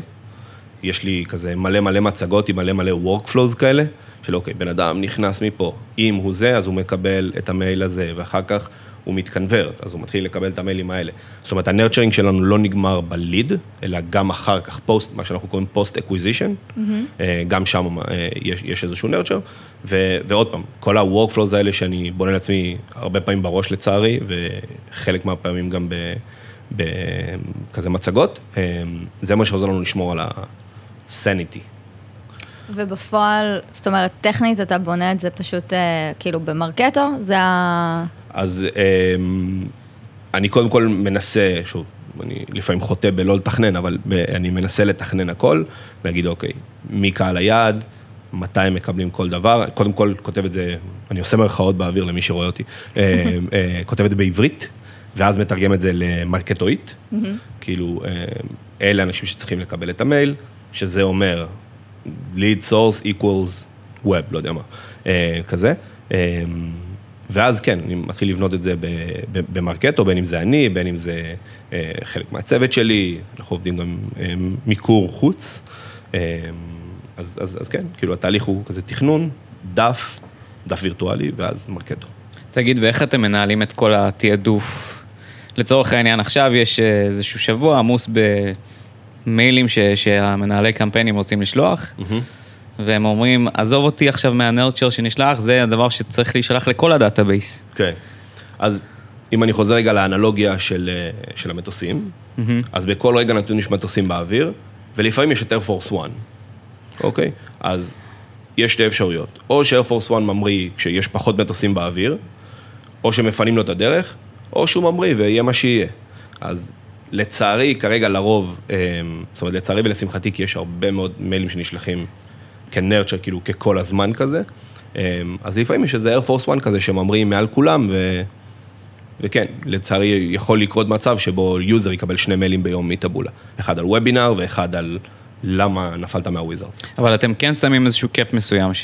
יש 0.83 1.05
לי 1.05 1.25
כזה 1.29 1.57
מלא 1.57 1.81
מלא 1.81 2.01
מצגות 2.01 2.49
עם 2.49 2.57
מלא 2.57 2.73
מלא 2.73 2.99
workflows 3.05 3.57
כאלה, 3.59 3.83
של 4.23 4.37
אוקיי, 4.37 4.55
בן 4.55 4.69
אדם 4.69 5.01
נכנס 5.01 5.43
מפה, 5.43 5.75
אם 5.99 6.15
הוא 6.15 6.33
זה, 6.33 6.57
אז 6.57 6.67
הוא 6.67 6.75
מקבל 6.75 7.33
את 7.39 7.49
המייל 7.49 7.83
הזה, 7.83 8.13
ואחר 8.17 8.43
כך 8.43 8.69
הוא 9.05 9.15
מתקנברט, 9.15 9.85
אז 9.85 9.93
הוא 9.93 10.01
מתחיל 10.01 10.25
לקבל 10.25 10.49
את 10.49 10.59
המיילים 10.59 10.91
האלה. 10.91 11.13
זאת 11.41 11.53
אומרת, 11.53 11.69
ה-nurturing 11.69 12.13
שלנו 12.13 12.43
לא 12.43 12.59
נגמר 12.59 13.01
ב-lead, 13.01 13.53
אלא 13.83 13.99
גם 14.11 14.31
אחר 14.31 14.61
כך 14.61 14.79
פוסט, 14.79 15.15
מה 15.15 15.25
שאנחנו 15.25 15.49
קוראים 15.49 15.67
post 15.73 15.97
acquisition, 15.97 16.55
mm-hmm. 16.55 17.21
גם 17.49 17.67
שם 17.67 17.99
אה, 17.99 18.29
יש, 18.43 18.63
יש 18.65 18.85
איזשהו 18.85 19.09
nurture, 19.09 19.39
ועוד 19.85 20.51
פעם, 20.51 20.63
כל 20.81 20.99
ה-workflows 20.99 21.57
האלה 21.57 21.73
שאני 21.73 22.11
בונה 22.11 22.33
לעצמי 22.33 22.77
הרבה 22.95 23.21
פעמים 23.21 23.43
בראש 23.43 23.73
לצערי, 23.73 24.21
וחלק 24.27 25.25
מהפעמים 25.25 25.71
גם 25.71 25.89
בכזה 26.73 27.91
מצגות, 27.91 28.39
אה, 28.57 28.83
זה 29.23 29.37
מה 29.37 29.47
שעוזר 29.47 29.67
לנו 29.67 29.81
לשמור 29.81 30.13
על 30.13 30.21
ה... 30.21 30.29
sanity. 31.11 31.61
ובפועל, 32.75 33.61
זאת 33.71 33.87
אומרת, 33.87 34.11
טכנית 34.21 34.61
אתה 34.61 34.79
בונה 34.79 35.13
את 35.13 35.21
זה 35.21 35.31
פשוט 35.31 35.73
אה, 35.73 36.13
כאילו 36.19 36.41
במרקטו, 36.41 37.11
זה 37.19 37.39
ה... 37.39 38.05
אז 38.31 38.67
אה, 38.77 39.15
אני 40.35 40.49
קודם 40.49 40.71
כל 40.71 40.87
מנסה, 40.87 41.61
שוב, 41.65 41.85
אני 42.23 42.45
לפעמים 42.49 42.81
חוטא 42.81 43.11
בלא 43.11 43.37
לתכנן, 43.37 43.77
אבל 43.77 43.99
אני 44.29 44.51
מנסה 44.51 44.85
לתכנן 44.85 45.31
הכל, 45.31 45.65
להגיד, 46.05 46.27
אוקיי, 46.27 46.53
מי 46.91 47.11
קהל 47.11 47.37
היעד, 47.37 47.85
מתי 48.33 48.61
הם 48.61 48.75
מקבלים 48.75 49.11
כל 49.11 49.29
דבר, 49.29 49.65
קודם 49.75 49.93
כל 49.93 50.15
כותב 50.23 50.45
את 50.45 50.53
זה, 50.53 50.77
אני 51.11 51.21
עושה 51.21 51.37
מרכאות 51.37 51.77
באוויר 51.77 52.05
למי 52.05 52.23
שרואה 52.23 52.47
אותי, 52.47 52.63
אה, 52.97 53.37
אה, 53.53 53.81
כותב 53.87 54.05
את 54.05 54.11
זה 54.11 54.17
בעברית, 54.17 54.69
ואז 55.17 55.39
מתרגם 55.39 55.73
את 55.73 55.83
זה 55.83 55.91
למרקטואית. 55.95 56.95
כאילו, 57.61 58.03
אה, 58.05 58.25
אלה 58.83 59.03
אנשים 59.03 59.27
שצריכים 59.27 59.61
לקבל 59.61 59.91
את 59.91 60.01
המייל, 60.01 60.35
שזה 60.73 61.03
אומר 61.03 61.47
lead 62.35 62.71
source 62.71 63.05
equals 63.05 63.67
web, 64.07 64.23
לא 64.31 64.39
יודע 64.39 64.53
מה, 64.53 64.61
אה, 65.07 65.41
כזה. 65.49 65.73
אה, 66.13 66.43
ואז 67.31 67.61
כן, 67.61 67.81
אני 67.87 67.95
מתחיל 67.95 68.31
לבנות 68.31 68.55
את 68.55 68.63
זה 68.63 68.75
במרקטו, 69.53 70.05
בין 70.05 70.19
אם 70.19 70.27
זה 70.27 70.41
אני, 70.41 70.69
בין 70.69 70.87
אם 70.87 70.99
זה 70.99 71.35
אה, 71.73 71.93
חלק 72.05 72.33
מהצוות 72.33 72.73
שלי, 72.73 73.19
אנחנו 73.39 73.57
עובדים 73.57 73.77
גם 73.77 73.99
מיקור 74.67 75.09
חוץ. 75.09 75.61
אז, 77.17 77.37
אז, 77.41 77.59
אז 77.61 77.69
כן, 77.69 77.87
כאילו 77.99 78.13
התהליך 78.13 78.45
הוא 78.45 78.65
כזה 78.65 78.83
תכנון, 78.83 79.31
דף, 79.75 80.21
דף 80.67 80.81
וירטואלי, 80.83 81.33
ואז 81.37 81.69
מרקטו. 81.69 82.07
תגיד, 82.51 82.79
ואיך 82.83 83.03
אתם 83.03 83.21
מנהלים 83.21 83.63
את 83.63 83.73
כל 83.73 83.95
התעדוף? 83.95 84.97
לצורך 85.57 85.93
העניין, 85.93 86.21
עכשיו 86.21 86.55
יש 86.55 86.81
איזשהו 86.81 87.39
שבוע 87.39 87.79
עמוס 87.79 88.09
במיילים 89.27 89.69
ש, 89.69 89.79
שהמנהלי 89.79 90.73
קמפיינים 90.73 91.17
רוצים 91.17 91.43
לשלוח, 91.43 91.93
והם 92.79 93.05
אומרים, 93.05 93.49
עזוב 93.55 93.85
אותי 93.85 94.09
עכשיו 94.09 94.35
מה-nurture 94.35 94.91
שנשלח, 94.91 95.41
זה 95.41 95.63
הדבר 95.63 95.89
שצריך 95.89 96.35
להישלח 96.37 96.69
לכל 96.69 96.93
ה-database. 96.93 97.65
כן. 97.75 97.93
אז 98.59 98.83
אם 99.33 99.43
אני 99.43 99.53
חוזר 99.53 99.75
רגע 99.75 99.93
לאנלוגיה 99.93 100.59
של, 100.59 100.91
אה, 100.93 101.11
של 101.37 101.51
המטוסים, 101.51 102.11
אז 102.73 102.87
בכל 102.87 103.17
רגע 103.17 103.35
נתון 103.35 103.59
יש 103.59 103.71
מטוסים 103.71 104.09
באוויר, 104.09 104.53
ולפעמים 104.97 105.33
יש 105.33 105.43
את 105.43 105.53
Air 105.53 105.69
Force 105.69 105.93
One, 105.93 106.11
אוקיי? 107.05 107.31
אז 107.61 107.95
יש 108.57 108.73
שתי 108.73 108.87
אפשרויות. 108.87 109.39
או 109.51 109.65
ש-Air 109.65 109.91
Force 109.91 110.11
One 110.11 110.21
ממריא 110.21 110.69
כשיש 110.77 111.09
פחות 111.09 111.39
מטוסים 111.39 111.75
באוויר, 111.75 112.17
או 113.05 113.13
שמפנים 113.13 113.57
לו 113.57 113.63
את 113.63 113.69
הדרך, 113.69 114.15
או 114.53 114.67
שהוא 114.67 114.93
ממריא 114.93 115.15
ויהיה 115.17 115.43
מה 115.43 115.53
שיהיה. 115.53 115.87
אז 116.41 116.73
לצערי, 117.13 117.75
כרגע 117.75 118.09
לרוב, 118.09 118.61
אה, 118.71 118.77
זאת 119.35 119.43
אומרת, 119.43 119.55
לצערי 119.55 119.83
ולשמחתי, 119.85 120.33
כי 120.33 120.43
יש 120.43 120.57
הרבה 120.57 120.91
מאוד 120.91 121.13
מיילים 121.19 121.49
שנשלחים 121.49 122.07
כ-nurture, 122.71 123.19
כאילו 123.19 123.45
ככל 123.45 123.79
הזמן 123.79 124.13
כזה, 124.13 124.43
אה, 124.97 125.21
אז 125.45 125.59
לפעמים 125.59 125.85
יש 125.85 125.95
איזה 125.95 126.19
Air 126.19 126.23
Force 126.23 126.47
One 126.47 126.61
כזה 126.61 126.81
שממריא 126.81 127.25
מעל 127.25 127.47
כולם, 127.47 127.87
ו... 127.91 128.23
וכן, 129.21 129.45
לצערי 129.67 130.29
יכול 130.31 130.63
לקרות 130.63 130.89
מצב 130.89 131.19
שבו 131.19 131.61
user 131.61 131.93
יקבל 131.93 132.17
שני 132.17 132.37
מיילים 132.37 132.63
ביום 132.63 132.89
מטבולה. 132.89 133.31
אחד 133.61 133.79
על 133.79 133.85
וובינר 133.85 134.35
ואחד 134.39 134.75
על 134.75 134.99
למה 135.43 135.97
נפלת 135.97 136.27
מה-wizard. 136.27 136.71
אבל 136.99 137.15
אתם 137.15 137.35
כן 137.35 137.55
שמים 137.55 137.87
איזשהו 137.87 138.09
cap 138.09 138.33
מסוים, 138.33 138.75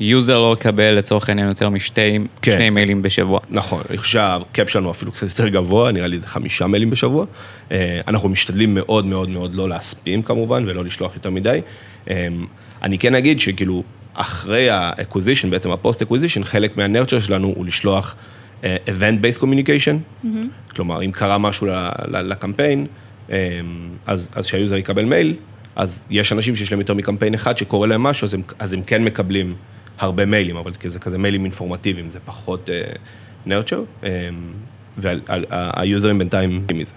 שיוזר 0.00 0.38
לא 0.38 0.56
יקבל 0.60 0.94
לצורך 0.94 1.28
העניין 1.28 1.48
יותר 1.48 1.68
משתי 1.68 2.18
כן. 2.42 2.52
שני 2.52 2.70
מיילים 2.70 3.02
בשבוע. 3.02 3.40
נכון, 3.50 3.82
אני 3.90 3.98
חושב 3.98 4.12
שה-cap 4.12 4.70
שלנו 4.70 4.90
אפילו 4.90 5.12
קצת 5.12 5.22
יותר 5.22 5.48
גבוה, 5.48 5.92
נראה 5.92 6.06
לי 6.06 6.18
זה 6.18 6.26
חמישה 6.26 6.66
מיילים 6.66 6.90
בשבוע. 6.90 7.24
אה, 7.72 8.00
אנחנו 8.08 8.28
משתדלים 8.28 8.74
מאוד 8.74 9.06
מאוד 9.06 9.28
מאוד 9.28 9.54
לא 9.54 9.68
להספים 9.68 10.22
כמובן, 10.22 10.64
ולא 10.68 10.84
לשלוח 10.84 11.14
יותר 11.14 11.30
מדי. 11.30 11.60
אה, 12.10 12.28
אני 12.82 12.98
כן 12.98 13.14
אגיד 13.14 13.40
שכאילו, 13.40 13.82
אחרי 14.14 14.70
ה-acquisition, 14.70 15.46
בעצם 15.50 15.70
ה-post-acquisition, 15.70 16.44
חלק 16.44 16.76
מה-nurture 16.76 17.20
שלנו 17.20 17.48
הוא 17.56 17.66
לשלוח 17.66 18.16
אה, 18.64 18.76
event-based 18.86 19.42
communication. 19.42 20.26
כלומר, 20.74 21.02
אם 21.02 21.10
קרה 21.12 21.38
משהו 21.38 21.66
לקמפיין, 22.08 22.86
אז, 24.06 24.28
אז 24.34 24.46
שה-user 24.46 24.76
יקבל 24.76 25.04
מייל, 25.04 25.34
אז 25.76 26.04
יש 26.10 26.32
אנשים 26.32 26.56
שיש 26.56 26.72
להם 26.72 26.80
יותר 26.80 26.94
מקמפיין 26.94 27.34
אחד 27.34 27.56
שקורה 27.56 27.86
להם 27.86 28.02
משהו, 28.02 28.24
אז 28.24 28.34
הם, 28.34 28.42
אז 28.58 28.72
הם 28.72 28.82
כן 28.82 29.04
מקבלים 29.04 29.54
הרבה 30.00 30.26
מיילים, 30.26 30.56
אבל 30.56 30.72
זה 30.84 30.98
כזה 30.98 31.18
מיילים 31.18 31.44
אינפורמטיביים, 31.44 32.10
זה 32.10 32.18
פחות 32.24 32.68
נרצ'ר, 33.46 33.82
והיוזרים 34.98 36.18
בינתיים 36.18 36.66
מזה. 36.74 36.94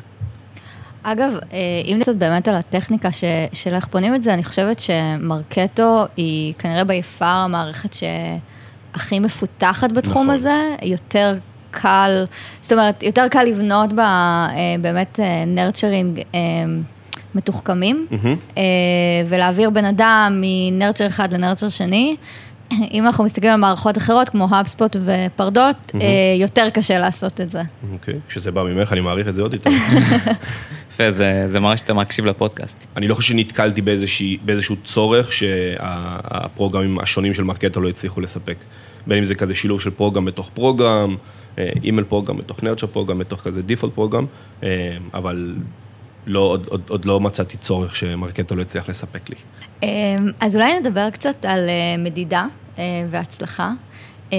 אגב, 1.03 1.33
אה, 1.53 1.57
אם 1.85 1.97
קצת 2.01 2.15
באמת 2.15 2.47
על 2.47 2.55
הטכניקה 2.55 3.11
ש, 3.11 3.23
של 3.53 3.73
איך 3.73 3.85
פונים 3.85 4.15
את 4.15 4.23
זה, 4.23 4.33
אני 4.33 4.43
חושבת 4.43 4.79
שמרקטו 4.79 6.05
היא 6.17 6.53
כנראה 6.59 6.83
ביפר 6.83 7.25
המערכת 7.25 7.89
שהכי 7.93 9.19
מפותחת 9.19 9.91
בתחום 9.91 10.23
נכון. 10.23 10.35
הזה, 10.35 10.75
יותר 10.81 11.37
קל, 11.71 12.25
זאת 12.61 12.73
אומרת, 12.73 13.03
יותר 13.03 13.27
קל 13.27 13.43
לבנות 13.43 13.93
בה 13.93 14.03
אה, 14.49 14.75
באמת 14.81 15.19
nurturing 15.47 16.19
מתוחכמים, 17.35 18.07
אה, 18.57 18.63
ולהעביר 19.27 19.69
בן 19.69 19.85
אדם 19.85 20.41
מ-nurture 20.41 21.07
אחד 21.07 21.33
ל-nurture 21.33 21.69
שני. 21.69 22.15
אם 22.93 23.05
אנחנו 23.05 23.23
מסתכלים 23.23 23.51
על 23.51 23.59
מערכות 23.59 23.97
אחרות, 23.97 24.29
כמו 24.29 24.47
HubSpot 24.51 24.95
ו-Pardot, 24.99 25.75
אה, 26.01 26.07
יותר 26.39 26.69
קשה 26.69 26.99
לעשות 26.99 27.41
את 27.41 27.51
זה. 27.51 27.61
אוקיי, 27.93 28.19
כשזה 28.27 28.51
בא 28.51 28.63
ממך, 28.63 28.93
אני 28.93 29.01
מעריך 29.01 29.27
את 29.27 29.35
זה 29.35 29.41
עוד 29.41 29.53
יותר. 29.53 29.69
יפה, 30.91 31.11
זה, 31.11 31.43
זה 31.47 31.59
מראה 31.59 31.77
שאתה 31.77 31.93
מקשיב 31.93 32.25
לפודקאסט. 32.25 32.85
אני 32.97 33.07
לא 33.07 33.15
חושב 33.15 33.33
שנתקלתי 33.33 33.81
באיזושהי, 33.81 34.37
באיזשהו 34.45 34.75
צורך 34.83 35.31
שה-programים 35.31 36.99
השונים 36.99 37.33
של 37.33 37.43
מרקטו 37.43 37.81
לא 37.81 37.89
הצליחו 37.89 38.21
לספק. 38.21 38.57
בין 39.07 39.17
אם 39.17 39.25
זה 39.25 39.35
כזה 39.35 39.55
שילוב 39.55 39.81
של 39.81 39.89
program 39.89 40.25
בתוך 40.25 40.49
program, 40.53 41.15
אה, 41.57 41.69
email 41.83 42.05
program 42.05 42.37
בתוך 42.37 42.63
nurture 42.63 42.87
program, 42.87 43.17
בתוך 43.17 43.41
כזה 43.41 43.61
default 43.61 43.93
program, 43.93 44.25
אה, 44.63 44.97
אבל 45.13 45.55
לא, 46.25 46.39
עוד, 46.39 46.67
עוד, 46.69 46.81
עוד 46.87 47.05
לא 47.05 47.19
מצאתי 47.19 47.57
צורך 47.57 47.95
שמרקטו 47.95 48.55
לא 48.55 48.61
הצליח 48.61 48.89
לספק 48.89 49.29
לי. 49.29 49.35
אז 50.39 50.55
אולי 50.55 50.79
נדבר 50.79 51.09
קצת 51.09 51.45
על 51.45 51.69
מדידה 51.99 52.45
והצלחה. 53.09 53.71
אמ, 54.31 54.37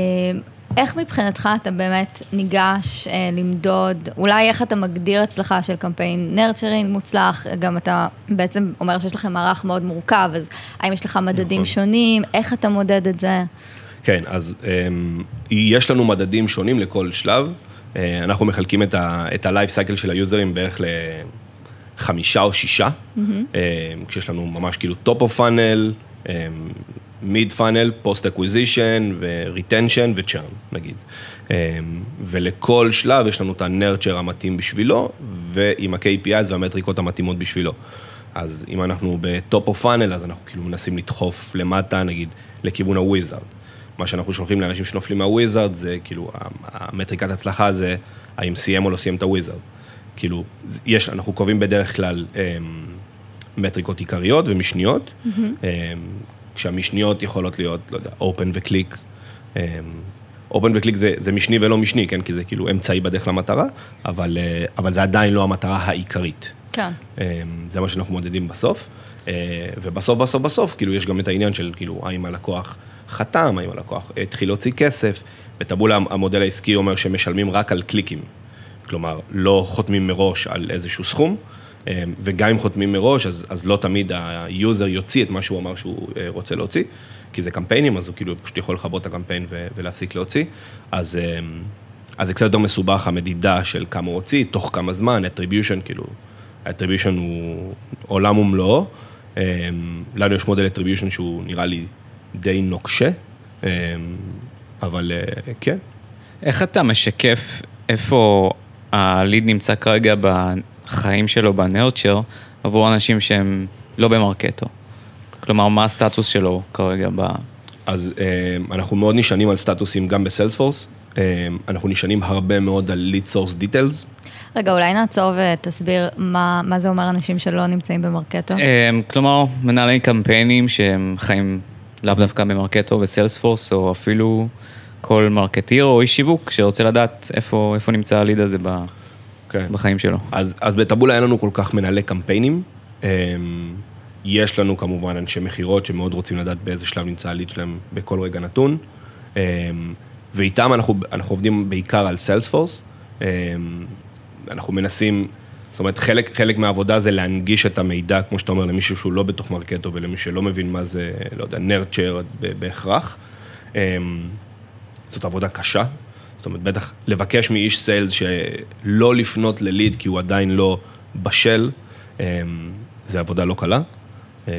איך 0.76 0.96
מבחינתך 0.96 1.48
אתה 1.62 1.70
באמת 1.70 2.22
ניגש 2.32 3.08
אה, 3.08 3.30
למדוד, 3.32 4.08
אולי 4.18 4.48
איך 4.48 4.62
אתה 4.62 4.76
מגדיר 4.76 5.22
הצלחה 5.22 5.62
של 5.62 5.76
קמפיין 5.76 6.34
nurturing 6.34 6.90
מוצלח, 6.90 7.46
גם 7.58 7.76
אתה 7.76 8.08
בעצם 8.28 8.72
אומר 8.80 8.98
שיש 8.98 9.14
לכם 9.14 9.32
מערך 9.32 9.64
מאוד 9.64 9.82
מורכב, 9.82 10.30
אז 10.34 10.48
האם 10.80 10.92
יש 10.92 11.04
לך 11.04 11.18
מדדים 11.22 11.62
נכון. 11.62 11.64
שונים, 11.64 12.22
איך 12.34 12.52
אתה 12.52 12.68
מודד 12.68 13.08
את 13.08 13.20
זה? 13.20 13.42
כן, 14.02 14.22
אז 14.26 14.56
um, 14.62 14.66
יש 15.50 15.90
לנו 15.90 16.04
מדדים 16.04 16.48
שונים 16.48 16.80
לכל 16.80 17.12
שלב. 17.12 17.52
Uh, 17.94 17.96
אנחנו 18.24 18.46
מחלקים 18.46 18.82
את 18.82 18.94
ה- 18.94 19.26
את 19.34 19.46
ה-life 19.46 19.70
cycle 19.90 19.96
של 19.96 20.10
היוזרים 20.10 20.54
בערך 20.54 20.80
לחמישה 21.98 22.40
או 22.40 22.52
שישה, 22.52 22.88
mm-hmm. 22.88 23.20
uh, 23.20 23.56
כשיש 24.08 24.30
לנו 24.30 24.46
ממש 24.46 24.76
כאילו 24.76 24.94
top 25.08 25.18
of 25.20 25.38
funnel, 25.38 25.92
mid 27.22 27.52
funnel, 27.58 28.06
post 28.06 28.22
acquisition 28.22 29.14
ו-retention 29.20 30.12
ו-churn, 30.16 30.54
נגיד. 30.72 30.94
Um, 31.48 31.50
ולכל 32.20 32.92
שלב 32.92 33.26
יש 33.26 33.40
לנו 33.40 33.52
את 33.52 33.62
ה-nurture 33.62 34.14
המתאים 34.14 34.56
בשבילו, 34.56 35.12
ועם 35.30 35.94
ה-KPIs 35.94 36.50
והמטריקות 36.50 36.98
המתאימות 36.98 37.38
בשבילו. 37.38 37.72
אז 38.34 38.66
אם 38.68 38.82
אנחנו 38.82 39.18
ב-top 39.20 39.68
of 39.68 39.82
funnel, 39.82 40.14
אז 40.14 40.24
אנחנו 40.24 40.46
כאילו 40.46 40.62
מנסים 40.62 40.98
לדחוף 40.98 41.54
למטה, 41.54 42.02
נגיד, 42.02 42.28
לכיוון 42.64 42.96
ה-wizard. 42.96 43.44
מה 43.98 44.06
שאנחנו 44.06 44.32
שולחים 44.32 44.60
לאנשים 44.60 44.84
שנופלים 44.84 45.18
מה-wizard 45.18 45.72
זה 45.72 45.96
כאילו, 46.04 46.30
המטריקת 46.72 47.30
הצלחה 47.30 47.72
זה 47.72 47.96
האם 48.36 48.56
סיים 48.56 48.84
או 48.84 48.90
לא 48.90 48.96
סיים 48.96 49.16
את 49.16 49.22
ה-wizard. 49.22 49.68
כאילו, 50.16 50.44
יש, 50.86 51.08
אנחנו 51.08 51.32
קובעים 51.32 51.60
בדרך 51.60 51.96
כלל 51.96 52.26
אמ, 52.34 52.86
מטריקות 53.56 54.00
עיקריות 54.00 54.44
ומשניות, 54.48 55.10
mm-hmm. 55.10 55.28
אמ, 55.38 55.68
כשהמשניות 56.54 57.22
יכולות 57.22 57.58
להיות, 57.58 57.80
לא 57.90 57.96
יודע, 57.96 58.10
open 58.20 58.48
וקליק. 58.52 58.96
אמ, 59.56 59.62
open 60.52 60.70
וקליק 60.74 60.96
זה, 60.96 61.14
זה 61.16 61.32
משני 61.32 61.58
ולא 61.60 61.78
משני, 61.78 62.08
כן? 62.08 62.22
כי 62.22 62.34
זה 62.34 62.44
כאילו 62.44 62.70
אמצעי 62.70 63.00
בדרך 63.00 63.28
למטרה, 63.28 63.66
אבל, 64.04 64.38
אה, 64.40 64.64
אבל 64.78 64.92
זה 64.92 65.02
עדיין 65.02 65.32
לא 65.32 65.42
המטרה 65.42 65.76
העיקרית. 65.76 66.52
כן. 66.72 66.90
אמ, 67.18 67.24
זה 67.70 67.80
מה 67.80 67.88
שאנחנו 67.88 68.14
מודדים 68.14 68.48
בסוף. 68.48 68.88
אה, 69.28 69.68
ובסוף, 69.82 70.18
בסוף, 70.18 70.42
בסוף, 70.42 70.74
כאילו, 70.76 70.94
יש 70.94 71.06
גם 71.06 71.20
את 71.20 71.28
העניין 71.28 71.54
של, 71.54 71.72
כאילו, 71.76 72.00
האם 72.02 72.24
הלקוח 72.24 72.76
חתם, 73.08 73.58
האם 73.58 73.70
הלקוח 73.70 74.12
התחיל 74.22 74.48
להוציא 74.48 74.72
כסף. 74.72 75.22
בטבולה 75.60 75.98
המודל 76.10 76.42
העסקי 76.42 76.74
אומר 76.74 76.96
שמשלמים 76.96 77.50
רק 77.50 77.72
על 77.72 77.82
קליקים. 77.82 78.22
כלומר, 78.88 79.20
לא 79.30 79.64
חותמים 79.68 80.06
מראש 80.06 80.46
על 80.46 80.70
איזשהו 80.70 81.04
סכום, 81.04 81.30
אמ, 81.30 81.36
וגם 82.18 82.48
אם 82.48 82.58
חותמים 82.58 82.92
מראש, 82.92 83.26
אז, 83.26 83.46
אז 83.48 83.66
לא 83.66 83.76
תמיד 83.76 84.12
ה-user 84.14 84.86
יוציא 84.86 85.24
את 85.24 85.30
מה 85.30 85.42
שהוא 85.42 85.58
אמר 85.58 85.74
שהוא 85.74 86.08
אה, 86.16 86.26
רוצה 86.28 86.54
להוציא, 86.54 86.84
כי 87.32 87.42
זה 87.42 87.50
קמפיינים, 87.50 87.96
אז 87.96 88.08
הוא 88.08 88.16
כאילו 88.16 88.36
פשוט 88.36 88.58
יכול 88.58 88.74
לכבות 88.74 89.02
את 89.02 89.06
הקמפיין 89.06 89.46
ו- 89.48 89.66
ולהפסיק 89.76 90.14
להוציא. 90.14 90.44
אז, 90.92 91.16
אמ, 91.16 91.62
אז 92.18 92.28
זה 92.28 92.34
קצת 92.34 92.46
יותר 92.46 92.58
מסובך, 92.58 93.08
המדידה 93.08 93.64
של 93.64 93.84
כמה 93.90 94.06
הוא 94.06 94.14
הוציא, 94.14 94.44
תוך 94.50 94.70
כמה 94.72 94.92
זמן, 94.92 95.22
attribution, 95.24 95.80
כאילו, 95.84 96.04
attribution 96.66 97.16
הוא 97.16 97.74
עולם 98.06 98.38
ומלואו. 98.38 98.86
אמ, 99.36 99.42
לנו 100.14 100.34
יש 100.34 100.48
מודל 100.48 100.66
attribution 100.66 101.10
שהוא 101.10 101.44
נראה 101.44 101.66
לי 101.66 101.84
די 102.34 102.62
נוקשה, 102.62 103.10
אמ, 103.62 103.68
אבל 104.82 105.12
אה, 105.14 105.52
כן. 105.60 105.78
איך 106.42 106.62
אתה 106.62 106.82
משקף 106.82 107.62
איפה 107.88 108.50
הליד 108.92 109.46
נמצא 109.46 109.74
כרגע 109.74 110.14
בחיים 110.86 111.28
שלו 111.28 111.54
בנרצ'ר 111.54 112.20
עבור 112.64 112.92
אנשים 112.92 113.20
שהם 113.20 113.66
לא 113.98 114.08
במרקטו? 114.08 114.66
כלומר, 115.40 115.68
מה 115.68 115.84
הסטטוס 115.84 116.26
שלו 116.26 116.62
כרגע 116.74 117.08
ב... 117.14 117.26
אז 117.86 118.14
um, 118.16 118.74
אנחנו 118.74 118.96
מאוד 118.96 119.14
נשענים 119.14 119.50
על 119.50 119.56
סטטוסים 119.56 120.08
גם 120.08 120.24
בסיילספורס, 120.24 120.88
um, 121.12 121.16
אנחנו 121.68 121.88
נשענים 121.88 122.22
הרבה 122.22 122.60
מאוד 122.60 122.90
על 122.90 123.14
lead 123.14 123.32
source 123.32 123.62
details. 123.62 124.06
רגע, 124.56 124.72
אולי 124.72 124.94
נעצור 124.94 125.32
ותסביר 125.36 126.08
מה, 126.16 126.60
מה 126.64 126.78
זה 126.78 126.88
אומר 126.88 127.10
אנשים 127.10 127.38
שלא 127.38 127.66
נמצאים 127.66 128.02
במרקטו? 128.02 128.54
אמ, 128.54 129.02
כלומר, 129.02 129.44
מנהלי 129.62 130.00
קמפיינים 130.00 130.68
שהם 130.68 131.16
חיים 131.18 131.60
לאו 132.04 132.14
דווקא 132.14 132.44
במרקטו 132.44 133.00
וסיילספורס, 133.00 133.72
או 133.72 133.92
אפילו 133.92 134.48
כל 135.00 135.28
מרקטיר 135.30 135.84
או 135.84 136.00
איש 136.00 136.16
שיווק 136.16 136.50
שרוצה 136.50 136.84
לדעת 136.84 137.30
איפה, 137.34 137.72
איפה 137.74 137.92
נמצא 137.92 138.18
הליד 138.18 138.40
הזה 138.40 138.58
ב, 138.62 138.84
כן. 139.54 139.72
בחיים 139.72 139.98
שלו. 139.98 140.18
אז, 140.32 140.54
אז 140.60 140.76
בטבולה 140.76 141.14
אין 141.14 141.22
לנו 141.22 141.40
כל 141.40 141.50
כך 141.52 141.74
מנהלי 141.74 142.02
קמפיינים. 142.02 142.62
Um, 143.00 143.04
יש 144.24 144.58
לנו 144.58 144.76
כמובן 144.76 145.16
אנשי 145.16 145.40
מכירות 145.40 145.86
שמאוד 145.86 146.14
רוצים 146.14 146.38
לדעת 146.38 146.58
באיזה 146.64 146.86
שלב 146.86 147.06
נמצא 147.06 147.28
הליד 147.28 147.48
שלהם 147.48 147.78
בכל 147.92 148.20
רגע 148.20 148.40
נתון. 148.40 148.76
Um, 149.34 149.38
ואיתם 150.34 150.72
אנחנו, 150.72 150.94
אנחנו 151.12 151.32
עובדים 151.32 151.70
בעיקר 151.70 152.06
על 152.06 152.16
Salesforce. 152.16 152.82
אנחנו 154.50 154.72
מנסים, 154.72 155.28
זאת 155.72 155.80
אומרת, 155.80 155.98
חלק, 155.98 156.36
חלק 156.36 156.58
מהעבודה 156.58 156.98
זה 156.98 157.10
להנגיש 157.10 157.66
את 157.66 157.78
המידע, 157.78 158.22
כמו 158.22 158.38
שאתה 158.38 158.52
אומר, 158.52 158.64
למישהו 158.64 158.96
שהוא 158.96 159.12
לא 159.12 159.22
בתוך 159.22 159.50
מרקטו 159.50 159.92
ולמי 159.92 160.16
שלא 160.16 160.42
מבין 160.42 160.72
מה 160.72 160.84
זה, 160.84 161.12
לא 161.36 161.44
יודע, 161.44 161.58
nurture 161.58 162.20
בהכרח. 162.40 163.16
אמ, 163.74 163.80
זאת 165.10 165.24
עבודה 165.24 165.48
קשה. 165.48 165.84
זאת 166.44 166.46
אומרת, 166.46 166.62
בטח 166.62 166.92
לבקש 167.06 167.50
מאיש 167.50 167.78
sales 167.78 168.12
שלא 168.12 169.14
לפנות 169.14 169.62
ל-lead 169.62 169.96
כי 169.96 170.08
הוא 170.08 170.18
עדיין 170.18 170.50
לא 170.50 170.78
בשל, 171.16 171.70
אמ, 172.20 172.24
זה 173.06 173.20
עבודה 173.20 173.44
לא 173.44 173.54
קלה. 173.58 173.80
אה, 174.48 174.52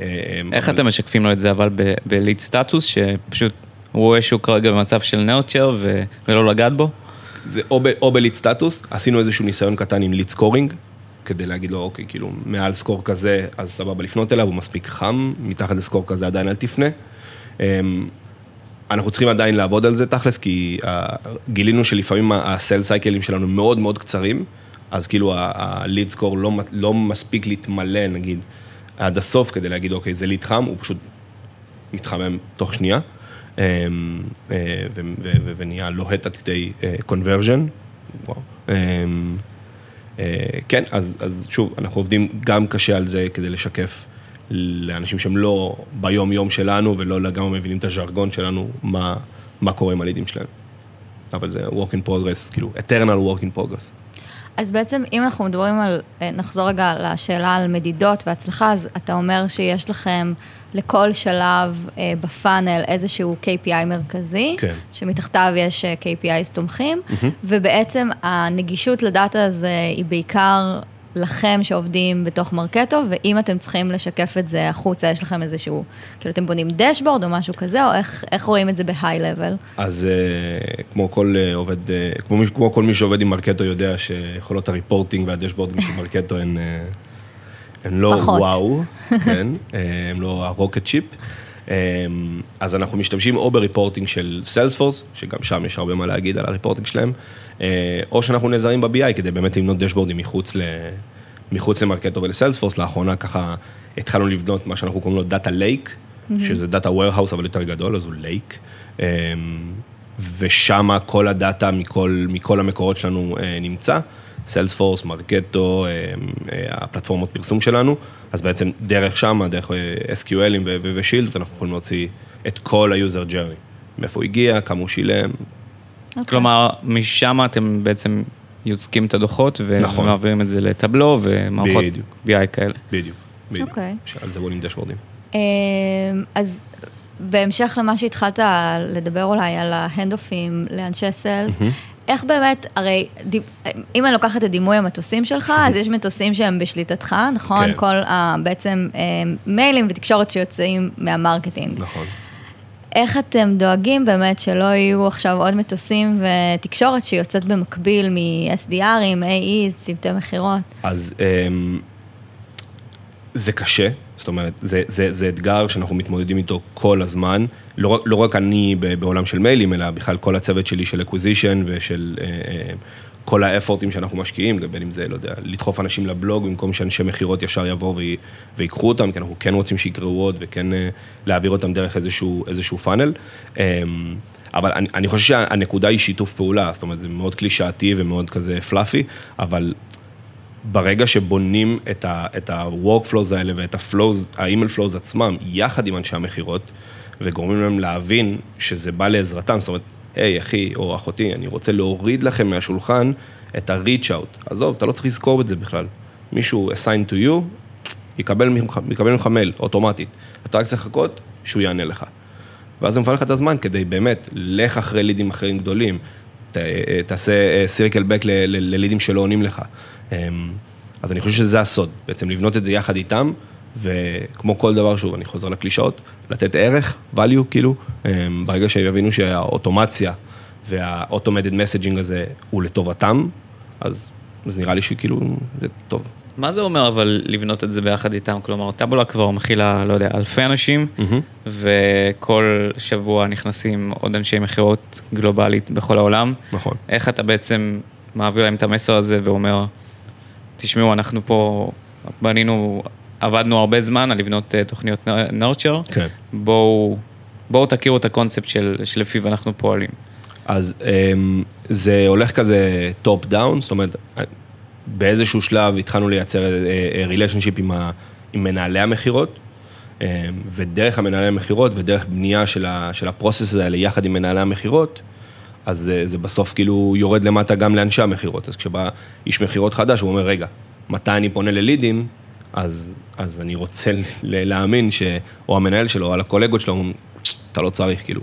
אה, 0.00 0.40
איך 0.52 0.70
אתם 0.70 0.86
משקפים 0.86 1.24
לו 1.24 1.32
את 1.32 1.40
זה, 1.40 1.50
אבל 1.50 1.70
ב-lead 2.06 2.38
status, 2.38 2.84
שפשוט 2.84 3.52
הוא 3.92 4.02
רואה 4.02 4.22
שהוא 4.22 4.40
כרגע 4.40 4.70
במצב 4.70 5.00
של 5.00 5.20
nurture 5.20 5.76
ולא 6.28 6.46
לגעת 6.46 6.76
בו? 6.76 6.90
זה 7.44 7.60
או, 7.70 7.80
ב, 7.80 7.88
או 8.02 8.12
ב-lead 8.12 8.34
status, 8.34 8.82
עשינו 8.90 9.18
איזשהו 9.18 9.44
ניסיון 9.44 9.76
קטן 9.76 10.02
עם 10.02 10.12
lead 10.12 10.28
scoring, 10.28 10.72
כדי 11.24 11.46
להגיד 11.46 11.70
לו, 11.70 11.78
אוקיי, 11.78 12.04
כאילו, 12.08 12.30
מעל 12.46 12.72
score 12.72 13.04
כזה, 13.04 13.46
אז 13.56 13.70
סבבה 13.70 14.04
לפנות 14.04 14.32
אליו, 14.32 14.46
הוא 14.46 14.54
מספיק 14.54 14.86
חם, 14.86 15.32
מתחת 15.38 15.76
ל-score 15.76 16.04
כזה 16.06 16.26
עדיין 16.26 16.48
אל 16.48 16.54
תפנה. 16.54 16.86
אנחנו 18.90 19.10
צריכים 19.10 19.28
עדיין 19.28 19.56
לעבוד 19.56 19.86
על 19.86 19.94
זה 19.94 20.06
תכלס, 20.06 20.38
כי 20.38 20.78
גילינו 21.48 21.84
שלפעמים 21.84 22.32
ה-sale 22.32 22.82
cycleים 22.82 23.22
שלנו 23.22 23.48
מאוד 23.48 23.78
מאוד 23.78 23.98
קצרים, 23.98 24.44
אז 24.90 25.06
כאילו 25.06 25.32
הליד 25.36 26.10
סקור 26.10 26.38
לא, 26.38 26.50
לא 26.72 26.94
מספיק 26.94 27.46
להתמלא, 27.46 28.06
נגיד, 28.06 28.44
עד 28.98 29.18
הסוף, 29.18 29.50
כדי 29.50 29.68
להגיד, 29.68 29.92
אוקיי, 29.92 30.14
זה 30.14 30.26
ליד 30.26 30.44
חם, 30.44 30.64
הוא 30.64 30.76
פשוט 30.80 30.96
מתחמם 31.92 32.38
תוך 32.56 32.74
שנייה. 32.74 33.00
אמ, 33.58 34.22
אה, 34.50 34.86
ונהיה 35.56 35.90
לוהט 35.90 36.26
עד 36.26 36.36
כדי 36.36 36.72
קונברז'ן. 37.06 37.66
אה, 38.28 38.34
אמ, 38.68 39.36
אה, 40.18 40.36
כן, 40.68 40.84
אז, 40.90 41.16
אז 41.20 41.46
שוב, 41.50 41.74
אנחנו 41.78 42.00
עובדים 42.00 42.28
גם 42.46 42.66
קשה 42.66 42.96
על 42.96 43.08
זה 43.08 43.26
כדי 43.34 43.50
לשקף 43.50 44.06
לאנשים 44.50 45.18
שהם 45.18 45.36
לא 45.36 45.76
ביום-יום 45.92 46.50
שלנו 46.50 46.98
ולא 46.98 47.22
לגמרי 47.22 47.58
מבינים 47.58 47.78
את 47.78 47.84
הז'רגון 47.84 48.30
שלנו, 48.30 48.68
מה, 48.82 49.16
מה 49.60 49.72
קורה 49.72 49.92
עם 49.92 50.00
הלידים 50.00 50.26
שלהם. 50.26 50.46
אבל 51.32 51.50
זה 51.50 51.66
work 51.66 51.92
in 51.92 52.08
progress, 52.08 52.52
כאילו, 52.52 52.70
eternal 52.76 53.38
work 53.38 53.42
in 53.42 53.58
progress. 53.58 53.92
אז 54.56 54.70
בעצם, 54.70 55.02
אם 55.12 55.22
אנחנו 55.22 55.44
מדברים 55.44 55.78
על, 55.78 56.00
נחזור 56.32 56.68
רגע 56.68 56.94
לשאלה 56.98 57.54
על 57.54 57.68
מדידות 57.68 58.22
והצלחה, 58.26 58.72
אז 58.72 58.88
אתה 58.96 59.14
אומר 59.14 59.48
שיש 59.48 59.90
לכם 59.90 60.32
לכל 60.74 61.12
שלב 61.12 61.88
אה, 61.98 62.12
בפאנל 62.20 62.82
איזשהו 62.88 63.36
KPI 63.42 63.84
מרכזי, 63.86 64.56
כן. 64.58 64.74
שמתחתיו 64.92 65.52
יש 65.56 65.84
אה, 65.84 65.94
KPIs 66.00 66.52
תומכים, 66.52 67.00
mm-hmm. 67.08 67.26
ובעצם 67.44 68.08
הנגישות 68.22 69.02
לדאטה 69.02 69.44
הזה 69.44 69.80
היא 69.96 70.04
בעיקר 70.04 70.80
לכם 71.14 71.60
שעובדים 71.62 72.24
בתוך 72.24 72.52
מרקטו, 72.52 73.02
ואם 73.10 73.38
אתם 73.38 73.58
צריכים 73.58 73.90
לשקף 73.90 74.34
את 74.38 74.48
זה 74.48 74.68
החוצה, 74.68 75.10
יש 75.10 75.22
לכם 75.22 75.42
איזשהו, 75.42 75.84
כאילו 76.20 76.32
אתם 76.32 76.46
בונים 76.46 76.68
דשבורד 76.70 77.24
או 77.24 77.28
משהו 77.28 77.54
כזה, 77.56 77.86
או 77.86 77.92
איך, 77.94 78.24
איך 78.32 78.44
רואים 78.44 78.68
את 78.68 78.76
זה 78.76 78.84
בהיי-לבל? 78.84 79.54
אז 79.76 80.06
uh, 80.08 80.82
כמו 80.92 81.10
כל 81.10 81.34
uh, 81.36 81.54
עובד, 81.54 81.88
uh, 81.88 82.22
כמו, 82.22 82.42
כמו 82.54 82.72
כל 82.72 82.82
מי 82.82 82.94
שעובד 82.94 83.20
עם 83.20 83.28
מרקטו 83.28 83.64
יודע 83.64 83.98
שיכולות 83.98 84.68
ה-reporting 84.68 85.28
וה-dashboardים 85.28 85.80
של 85.86 85.92
מרקטו 85.96 86.38
הן... 86.38 86.56
הן 87.84 87.94
לא 87.94 88.14
פחות. 88.16 88.40
וואו, 88.40 88.82
כן, 89.24 89.46
הן 90.10 90.16
לא 90.16 90.46
ה-rocket 90.46 90.84
ship. 90.84 91.04
אז 92.60 92.74
אנחנו 92.74 92.98
משתמשים 92.98 93.36
או 93.36 93.50
ב-reporting 93.50 94.08
של 94.08 94.42
Salesforce, 94.44 95.02
שגם 95.14 95.38
שם 95.42 95.64
יש 95.64 95.78
הרבה 95.78 95.94
מה 95.94 96.06
להגיד 96.06 96.38
על 96.38 96.44
ה-reporting 96.46 96.86
שלהם, 96.86 97.12
אה, 97.60 98.00
או 98.12 98.22
שאנחנו 98.22 98.48
נעזרים 98.48 98.80
ב-BI 98.80 99.12
כדי 99.16 99.30
באמת 99.30 99.56
לבנות 99.56 99.78
dashboardים 99.78 100.16
מחוץ, 100.16 100.54
ל... 100.54 100.62
מחוץ 101.52 101.82
למרקטו 101.82 102.22
ול-Salesforce. 102.22 102.78
לאחרונה 102.78 103.16
ככה 103.16 103.54
התחלנו 103.98 104.26
לבנות 104.26 104.66
מה 104.66 104.76
שאנחנו 104.76 105.00
קוראים 105.00 105.16
לו 105.16 105.22
data 105.22 105.50
lake, 105.50 105.90
mm-hmm. 105.90 106.34
שזה 106.48 106.66
data 106.66 106.88
warehouse 106.88 107.32
אבל 107.32 107.44
יותר 107.44 107.62
גדול, 107.62 107.96
אז 107.96 108.04
הוא 108.04 108.14
lake. 108.14 108.58
ושם 110.38 110.88
כל 111.06 111.28
הדאטה 111.28 111.70
מכל, 111.70 112.26
מכל 112.28 112.60
המקורות 112.60 112.96
שלנו 112.96 113.36
אה, 113.40 113.58
נמצא. 113.60 114.00
סיילספורס, 114.46 115.04
מרקטו, 115.04 115.86
אה, 115.86 115.90
אה, 116.52 116.66
הפלטפורמות 116.70 117.30
פרסום 117.32 117.60
שלנו, 117.60 117.96
אז 118.32 118.42
בעצם 118.42 118.70
דרך 118.80 119.16
שם, 119.16 119.40
דרך 119.50 119.70
אה, 119.70 119.76
SQLים 120.22 120.62
ושילדות, 120.82 121.36
אנחנו 121.36 121.54
יכולים 121.54 121.72
להוציא 121.72 122.08
את 122.46 122.58
כל 122.58 122.92
ה-user 122.92 123.30
journey. 123.30 123.56
מאיפה 123.98 124.20
הוא 124.20 124.24
הגיע, 124.24 124.60
כמה 124.60 124.80
הוא 124.80 124.88
שילם. 124.88 125.30
Okay. 125.30 125.34
אוקיי. 126.10 126.24
כלומר, 126.24 126.70
משם 126.82 127.40
אתם 127.44 127.84
בעצם 127.84 128.22
יוצקים 128.66 129.06
את 129.06 129.14
הדוחות, 129.14 129.60
נכון. 129.80 130.04
ומעבירים 130.04 130.40
את 130.40 130.48
זה 130.48 130.60
לטבלו 130.60 131.18
ומערכות 131.22 131.84
BI 132.26 132.46
כאלה. 132.52 132.74
בדיוק, 132.92 133.16
בדיוק. 133.50 133.68
אוקיי. 133.68 133.96
Okay. 134.04 134.10
שעל 134.10 134.32
זה 134.32 134.40
בונים 134.40 134.60
דשבורדים. 134.60 134.96
אז 136.34 136.64
בהמשך 137.20 137.74
למה 137.78 137.96
שהתחלת 137.96 138.38
לדבר 138.86 139.24
אולי 139.24 139.56
על 139.56 139.72
ה-handoffים 139.72 140.66
לאנשי 140.70 141.12
sales, 141.12 141.56
mm-hmm. 141.56 141.64
איך 142.10 142.24
באמת, 142.24 142.66
הרי 142.76 143.08
אם 143.94 144.04
אני 144.04 144.12
לוקחת 144.12 144.44
את 144.44 144.50
דימוי 144.50 144.76
המטוסים 144.76 145.24
שלך, 145.24 145.52
אז 145.66 145.76
יש 145.76 145.88
מטוסים 145.88 146.34
שהם 146.34 146.58
בשליטתך, 146.58 147.16
נכון? 147.34 147.66
כן. 147.66 147.72
כל 147.76 147.94
ה, 147.94 148.36
בעצם 148.42 148.88
אה, 148.94 149.00
מיילים 149.46 149.86
ותקשורת 149.90 150.30
שיוצאים 150.30 150.90
מה-marketing. 150.98 151.82
נכון. 151.82 152.04
איך 152.94 153.18
אתם 153.18 153.54
דואגים 153.56 154.04
באמת 154.04 154.38
שלא 154.38 154.64
יהיו 154.64 155.06
עכשיו 155.06 155.36
עוד 155.36 155.54
מטוסים 155.54 156.22
ותקשורת 156.22 157.04
שיוצאת 157.04 157.44
במקביל 157.44 158.08
מ-SDRים, 158.08 159.22
AEs, 159.22 159.76
צוותי 159.76 160.12
מכירות? 160.12 160.60
אז 160.82 161.14
אמ, 161.20 161.80
זה 163.34 163.52
קשה, 163.52 163.88
זאת 164.16 164.28
אומרת, 164.28 164.52
זה, 164.62 164.82
זה, 164.86 165.12
זה 165.12 165.28
אתגר 165.28 165.68
שאנחנו 165.68 165.94
מתמודדים 165.94 166.36
איתו 166.36 166.60
כל 166.74 167.02
הזמן. 167.02 167.46
לא, 167.80 168.02
לא 168.06 168.16
רק 168.16 168.36
אני 168.36 168.76
בעולם 168.98 169.26
של 169.26 169.38
מיילים, 169.38 169.72
אלא 169.72 169.90
בכלל 169.90 170.16
כל 170.16 170.36
הצוות 170.36 170.66
שלי 170.66 170.84
של 170.84 171.02
acquisition 171.02 171.62
ושל 171.66 172.16
אה, 172.20 172.26
אה, 172.26 172.72
כל 173.24 173.44
ה 173.44 173.50
efforts 173.50 173.90
שאנחנו 173.90 174.18
משקיעים, 174.18 174.60
בין 174.70 174.82
אם 174.82 174.92
זה, 174.92 175.08
לא 175.08 175.14
יודע, 175.14 175.34
לדחוף 175.42 175.80
אנשים 175.80 176.06
לבלוג 176.06 176.46
במקום 176.46 176.72
שאנשי 176.72 177.02
מכירות 177.02 177.42
ישר 177.42 177.66
יבואו 177.66 177.98
ויקחו 178.58 178.88
אותם, 178.88 179.12
כי 179.12 179.18
אנחנו 179.18 179.36
כן 179.40 179.54
רוצים 179.54 179.78
שיקראו 179.78 180.22
עוד 180.22 180.36
וכן 180.40 180.72
אה, 180.72 180.88
להעביר 181.26 181.50
אותם 181.50 181.72
דרך 181.72 181.96
איזשהו, 181.96 182.44
איזשהו 182.46 182.78
funnel. 182.78 183.12
אה, 183.58 183.82
אבל 184.54 184.72
אני, 184.72 184.88
אני 184.94 185.08
חושב 185.08 185.26
שהנקודה 185.26 185.88
היא 185.88 185.98
שיתוף 185.98 186.32
פעולה, 186.32 186.70
זאת 186.74 186.82
אומרת, 186.82 186.98
זה 186.98 187.08
מאוד 187.08 187.34
קלישאתי 187.34 187.94
ומאוד 187.96 188.30
כזה 188.30 188.60
fluffy, 188.60 189.02
אבל 189.38 189.74
ברגע 190.64 191.06
שבונים 191.06 191.78
את 191.90 192.50
ה-workflows 192.50 193.34
האלה 193.36 193.52
ואת 193.56 193.74
ה-flows, 193.74 194.38
ה-email 194.38 194.76
flows 194.76 194.96
עצמם, 194.96 195.36
יחד 195.46 195.86
עם 195.86 195.96
אנשי 195.96 196.16
המכירות, 196.16 196.70
וגורמים 197.20 197.62
להם 197.62 197.78
להבין 197.78 198.38
שזה 198.58 198.92
בא 198.92 199.08
לעזרתם, 199.08 199.60
זאת 199.60 199.68
אומרת, 199.68 199.82
היי, 200.14 200.38
אחי 200.38 200.72
או 200.76 200.94
אחותי, 200.94 201.34
אני 201.34 201.46
רוצה 201.46 201.72
להוריד 201.72 202.22
לכם 202.22 202.46
מהשולחן 202.46 203.12
את 203.58 203.70
ה-reach 203.70 204.06
out. 204.06 204.50
עזוב, 204.50 204.74
אתה 204.76 204.86
לא 204.86 204.92
צריך 204.92 205.06
לזכור 205.06 205.40
את 205.40 205.48
זה 205.48 205.56
בכלל. 205.56 205.86
מישהו 206.32 206.70
assign 206.72 207.10
to 207.10 207.14
you, 207.14 207.42
יקבל 208.18 208.48
ממך, 208.48 208.80
יקבל 208.90 209.10
ממך 209.10 209.26
מייל, 209.26 209.52
אוטומטית. 209.60 210.08
אתה 210.46 210.58
רק 210.58 210.66
צריך 210.66 210.82
לחכות 210.82 211.20
שהוא 211.44 211.62
יענה 211.62 211.84
לך. 211.84 212.04
ואז 212.82 212.94
זה 212.94 213.00
מפנה 213.00 213.14
לך 213.14 213.22
את 213.22 213.30
הזמן 213.30 213.56
כדי 213.60 213.84
באמת, 213.84 214.28
לך 214.32 214.78
אחרי 214.78 215.02
לידים 215.02 215.30
אחרים 215.30 215.58
גדולים, 215.58 215.98
ת, 216.52 216.56
תעשה 217.06 217.66
סירקל 217.66 218.02
בק 218.02 218.20
ללידים 218.24 219.00
שלא 219.00 219.20
עונים 219.20 219.42
לך. 219.42 219.62
אמ, 220.12 220.52
אז 221.02 221.12
אני 221.12 221.20
חושב 221.20 221.32
שזה 221.32 221.60
הסוד, 221.60 221.90
בעצם 222.08 222.30
לבנות 222.30 222.56
את 222.56 222.64
זה 222.64 222.72
יחד 222.72 222.96
איתם, 222.96 223.32
וכמו 223.76 224.58
כל 224.58 224.74
דבר, 224.74 224.96
שוב, 224.96 225.14
אני 225.14 225.24
חוזר 225.24 225.48
לקלישאות, 225.48 226.00
לתת 226.30 226.54
ערך, 226.54 226.96
value, 227.16 227.44
כאילו, 227.50 227.74
אמ, 228.04 228.44
ברגע 228.46 228.68
שהם 228.68 228.86
יבינו 228.86 229.12
שהאוטומציה 229.12 230.12
וה-automated 230.68 231.52
messaging 231.52 231.98
הזה 231.98 232.24
הוא 232.50 232.62
לטובתם, 232.62 233.28
אז, 233.80 234.10
אז 234.46 234.58
נראה 234.58 234.74
לי 234.74 234.82
שכאילו, 234.82 235.20
זה 235.60 235.66
טוב. 235.88 236.02
מה 236.36 236.52
זה 236.52 236.60
אומר 236.60 236.88
אבל 236.88 237.22
לבנות 237.24 237.64
את 237.64 237.72
זה 237.72 237.80
ביחד 237.80 238.12
איתם? 238.12 238.38
כלומר, 238.42 238.72
טאבולה 238.72 239.04
כבר 239.04 239.30
מכילה, 239.30 239.84
לא 239.84 239.92
יודע, 239.92 240.08
אלפי 240.14 240.44
אנשים, 240.44 240.86
mm-hmm. 240.98 241.02
וכל 241.46 242.70
שבוע 242.76 243.26
נכנסים 243.26 243.92
עוד 244.00 244.16
אנשי 244.16 244.38
מכירות 244.38 245.00
גלובלית 245.14 245.70
בכל 245.70 245.98
העולם. 245.98 246.34
נכון. 246.52 246.72
איך 246.88 247.08
אתה 247.08 247.22
בעצם 247.22 247.80
מעביר 248.14 248.44
להם 248.44 248.54
את 248.54 248.62
המסר 248.62 248.94
הזה 248.94 249.20
ואומר, 249.24 249.64
תשמעו, 250.56 250.92
אנחנו 250.92 251.20
פה 251.26 251.70
בנינו, 252.22 252.82
עבדנו 253.20 253.58
הרבה 253.58 253.80
זמן 253.80 254.10
על 254.10 254.18
לבנות 254.18 254.54
אה, 254.54 254.64
תוכניות 254.64 255.08
nurture, 255.32 255.80
כן. 255.92 256.06
בואו, 256.32 256.96
בואו 257.50 257.66
תכירו 257.66 257.96
את 257.96 258.04
הקונספט 258.04 258.48
של, 258.48 258.76
שלפיו 258.84 259.28
אנחנו 259.28 259.52
פועלים. 259.56 259.90
אז 260.46 260.74
אמ, 260.84 261.42
זה 261.68 262.04
הולך 262.08 262.30
כזה 262.30 262.90
top 263.02 263.26
down, 263.26 263.60
זאת 263.60 263.70
אומרת, 263.70 263.96
באיזשהו 264.86 265.42
שלב 265.42 265.76
התחלנו 265.76 266.08
לייצר 266.08 266.42
relationship 267.06 267.58
עם, 267.58 267.70
עם 268.32 268.44
מנהלי 268.44 268.80
המכירות, 268.80 269.38
אמ, 270.00 270.06
ודרך 270.46 270.98
המנהלי 270.98 271.26
המכירות 271.26 271.72
ודרך 271.76 272.06
בנייה 272.08 272.46
של, 272.46 272.66
ה, 272.66 272.90
של 272.92 273.08
ה 273.08 273.14
process 273.14 273.56
האלה 273.56 273.76
יחד 273.76 274.04
עם 274.04 274.12
מנהלי 274.12 274.40
המכירות, 274.40 275.00
אז 275.66 275.78
זה, 275.78 276.06
זה 276.06 276.18
בסוף 276.18 276.54
כאילו 276.54 276.94
יורד 276.96 277.24
למטה 277.24 277.54
גם 277.54 277.74
לאנשי 277.74 278.02
המכירות. 278.02 278.48
אז 278.48 278.56
כשבא 278.56 278.88
איש 279.26 279.40
מכירות 279.40 279.74
חדש, 279.74 280.00
הוא 280.00 280.10
אומר, 280.10 280.22
רגע, 280.26 280.46
מתי 280.90 281.10
אני 281.10 281.28
פונה 281.28 281.50
ללידים, 281.50 282.06
אז, 282.52 282.94
אז 283.18 283.40
אני 283.40 283.54
רוצה 283.54 283.90
להאמין 284.22 284.90
שאו 284.90 285.56
המנהל 285.56 285.88
שלו 285.88 286.06
או 286.06 286.12
על 286.12 286.20
הקולגות 286.20 286.60
שלו, 286.60 286.72
אומרים, 286.72 286.92
אתה 287.52 287.62
לא 287.62 287.70
צריך, 287.70 288.04
כאילו, 288.04 288.20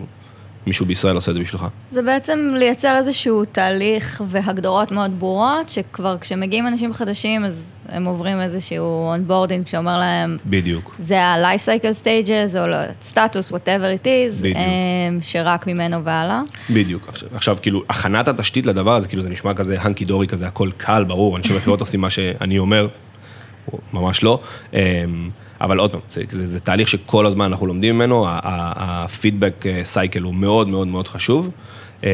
מישהו 0.67 0.85
בישראל 0.85 1.15
עושה 1.15 1.31
את 1.31 1.35
זה 1.35 1.41
בשבילך. 1.41 1.65
זה 1.91 2.01
בעצם 2.01 2.53
לייצר 2.57 2.97
איזשהו 2.97 3.45
תהליך 3.45 4.23
והגדרות 4.27 4.91
מאוד 4.91 5.19
ברורות, 5.19 5.69
שכבר 5.69 6.17
כשמגיעים 6.21 6.67
אנשים 6.67 6.93
חדשים, 6.93 7.45
אז 7.45 7.71
הם 7.89 8.05
עוברים 8.05 8.41
איזשהו 8.41 9.07
onboarding 9.10 9.67
שאומר 9.67 9.97
להם... 9.97 10.37
בדיוק. 10.45 10.95
זה 10.99 11.21
ה-life 11.21 11.61
cycle 11.61 12.03
stages, 12.03 12.57
או 12.57 12.65
סטטוס, 13.01 13.51
whatever 13.51 14.01
it 14.01 14.05
is, 14.05 14.39
בדיוק. 14.39 14.57
אמ, 14.57 15.19
שרק 15.21 15.67
ממנו 15.67 16.03
והלאה. 16.03 16.41
בדיוק. 16.69 17.07
עכשיו, 17.07 17.29
עכשיו, 17.33 17.57
כאילו, 17.61 17.83
הכנת 17.89 18.27
התשתית 18.27 18.65
לדבר 18.65 18.95
הזה, 18.95 19.07
כאילו, 19.07 19.23
זה 19.23 19.29
נשמע 19.29 19.53
כזה 19.53 19.81
הנקי 19.81 20.05
דורי 20.05 20.27
כזה, 20.27 20.47
הכל 20.47 20.69
קל, 20.77 21.03
ברור, 21.03 21.37
אנשי 21.37 21.57
מכירות 21.57 21.79
עושים 21.79 22.01
מה 22.01 22.09
שאני 22.09 22.59
אומר, 22.59 22.87
ממש 23.93 24.23
לא. 24.23 24.39
אמ, 24.73 25.30
אבל 25.62 25.77
עוד 25.77 25.91
פעם, 25.91 26.01
זה, 26.12 26.23
זה, 26.30 26.47
זה 26.47 26.60
תהליך 26.60 26.88
שכל 26.88 27.25
הזמן 27.25 27.45
אנחנו 27.45 27.67
לומדים 27.67 27.95
ממנו, 27.95 28.25
הפידבק 28.30 29.65
סייקל 29.84 30.21
הוא 30.21 30.34
מאוד 30.34 30.67
מאוד 30.67 30.88
מאוד 30.88 31.08
חשוב. 31.08 31.49
אמ, 32.03 32.10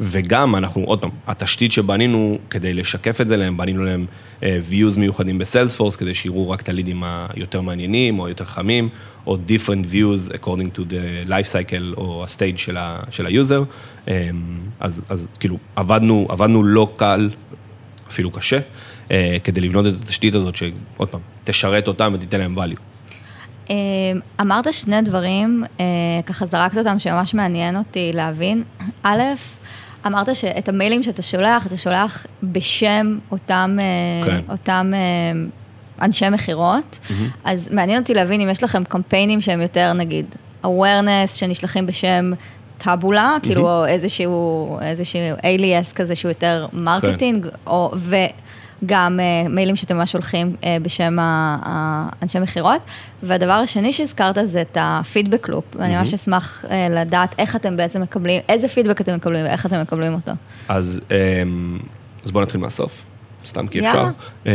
וגם 0.00 0.56
אנחנו, 0.56 0.82
עוד 0.82 1.00
פעם, 1.00 1.10
התשתית 1.26 1.72
שבנינו 1.72 2.38
כדי 2.50 2.74
לשקף 2.74 3.20
את 3.20 3.28
זה 3.28 3.36
להם, 3.36 3.56
בנינו 3.56 3.84
להם 3.84 4.06
אה, 4.42 4.58
views 4.70 4.98
מיוחדים 4.98 5.38
בסיילספורס, 5.38 5.96
כדי 5.96 6.14
שיראו 6.14 6.50
רק 6.50 6.60
את 6.60 6.68
הלידים 6.68 7.02
היותר 7.04 7.60
מעניינים 7.60 8.18
או 8.18 8.28
יותר 8.28 8.44
חמים, 8.44 8.88
או 9.26 9.36
different 9.48 9.92
views 9.92 10.32
according 10.34 10.76
to 10.76 10.80
the 10.90 11.28
life 11.28 11.52
cycle 11.52 11.96
או 11.96 12.24
ה 12.24 12.30
stage 12.30 12.58
של, 12.58 12.76
ה, 12.76 13.00
של 13.10 13.26
היוזר. 13.26 13.62
אמ, 14.08 14.12
אז, 14.80 15.02
אז 15.08 15.28
כאילו, 15.40 15.58
עבדנו, 15.76 16.26
עבדנו 16.28 16.64
לא 16.64 16.88
קל, 16.96 17.30
אפילו 18.08 18.30
קשה, 18.30 18.56
אה, 18.56 18.62
כדי 19.44 19.60
לבנות 19.60 19.86
את 19.86 19.92
התשתית 20.02 20.34
הזאת, 20.34 20.56
שעוד 20.56 21.08
פעם, 21.10 21.20
תשרת 21.44 21.88
אותם 21.88 22.12
ותיתן 22.14 22.40
להם 22.40 22.58
value. 22.58 22.80
אמ, 23.70 23.74
אמרת 24.40 24.74
שני 24.74 25.02
דברים, 25.02 25.64
אה, 25.80 25.84
ככה 26.26 26.46
זרקת 26.46 26.78
אותם 26.78 26.98
שממש 26.98 27.34
מעניין 27.34 27.76
אותי 27.76 28.10
להבין. 28.14 28.62
א', 29.02 29.22
אמרת 30.06 30.36
שאת 30.36 30.68
המיילים 30.68 31.02
שאתה 31.02 31.22
שולח, 31.22 31.66
אתה 31.66 31.76
שולח 31.76 32.26
בשם 32.42 33.18
אותם, 33.30 33.78
אה, 33.80 34.26
כן. 34.26 34.40
אותם 34.50 34.92
אה, 34.94 35.40
אנשי 36.04 36.28
מכירות, 36.28 36.98
אז 37.44 37.68
מעניין 37.72 38.00
אותי 38.00 38.14
להבין 38.14 38.40
אם 38.40 38.48
יש 38.48 38.62
לכם 38.62 38.84
קמפיינים 38.84 39.40
שהם 39.40 39.60
יותר, 39.60 39.92
נגיד, 39.92 40.26
awareness, 40.64 41.34
שנשלחים 41.34 41.86
בשם 41.86 42.32
טאבולה, 42.78 43.36
כאילו 43.42 43.68
או 43.68 43.86
איזשהו, 43.86 44.78
איזשהו 44.82 45.20
alias 45.38 45.94
כזה 45.94 46.14
שהוא 46.14 46.30
יותר 46.30 46.66
מרקטינג, 46.72 47.46
או, 47.66 47.92
וגם 48.82 49.20
אה, 49.20 49.48
מיילים 49.48 49.76
שאתם 49.76 49.96
ממש 49.96 50.12
שולחים 50.12 50.56
אה, 50.64 50.76
בשם 50.82 51.16
האנשי 51.20 52.38
מכירות. 52.38 52.80
והדבר 53.22 53.52
השני 53.52 53.92
שהזכרת 53.92 54.38
זה 54.44 54.62
את 54.62 54.76
ה 54.80 54.88
feedback 54.88 55.48
loop, 55.48 55.64
ואני 55.74 55.96
ממש 55.96 56.14
אשמח 56.14 56.64
אה, 56.70 56.88
לדעת 56.90 57.34
איך 57.38 57.56
אתם 57.56 57.76
בעצם 57.76 58.02
מקבלים, 58.02 58.42
איזה 58.48 58.68
פידבק 58.68 59.00
אתם 59.00 59.14
מקבלים 59.16 59.44
ואיך 59.46 59.66
אתם 59.66 59.80
מקבלים 59.80 60.14
אותו. 60.14 60.32
אז, 60.68 61.00
אמ, 61.10 61.78
אז 62.24 62.30
בואו 62.30 62.44
נתחיל 62.44 62.60
מהסוף, 62.60 63.04
סתם 63.46 63.66
כי. 63.66 63.78
אפשר. 63.80 64.06
אמ, 64.46 64.52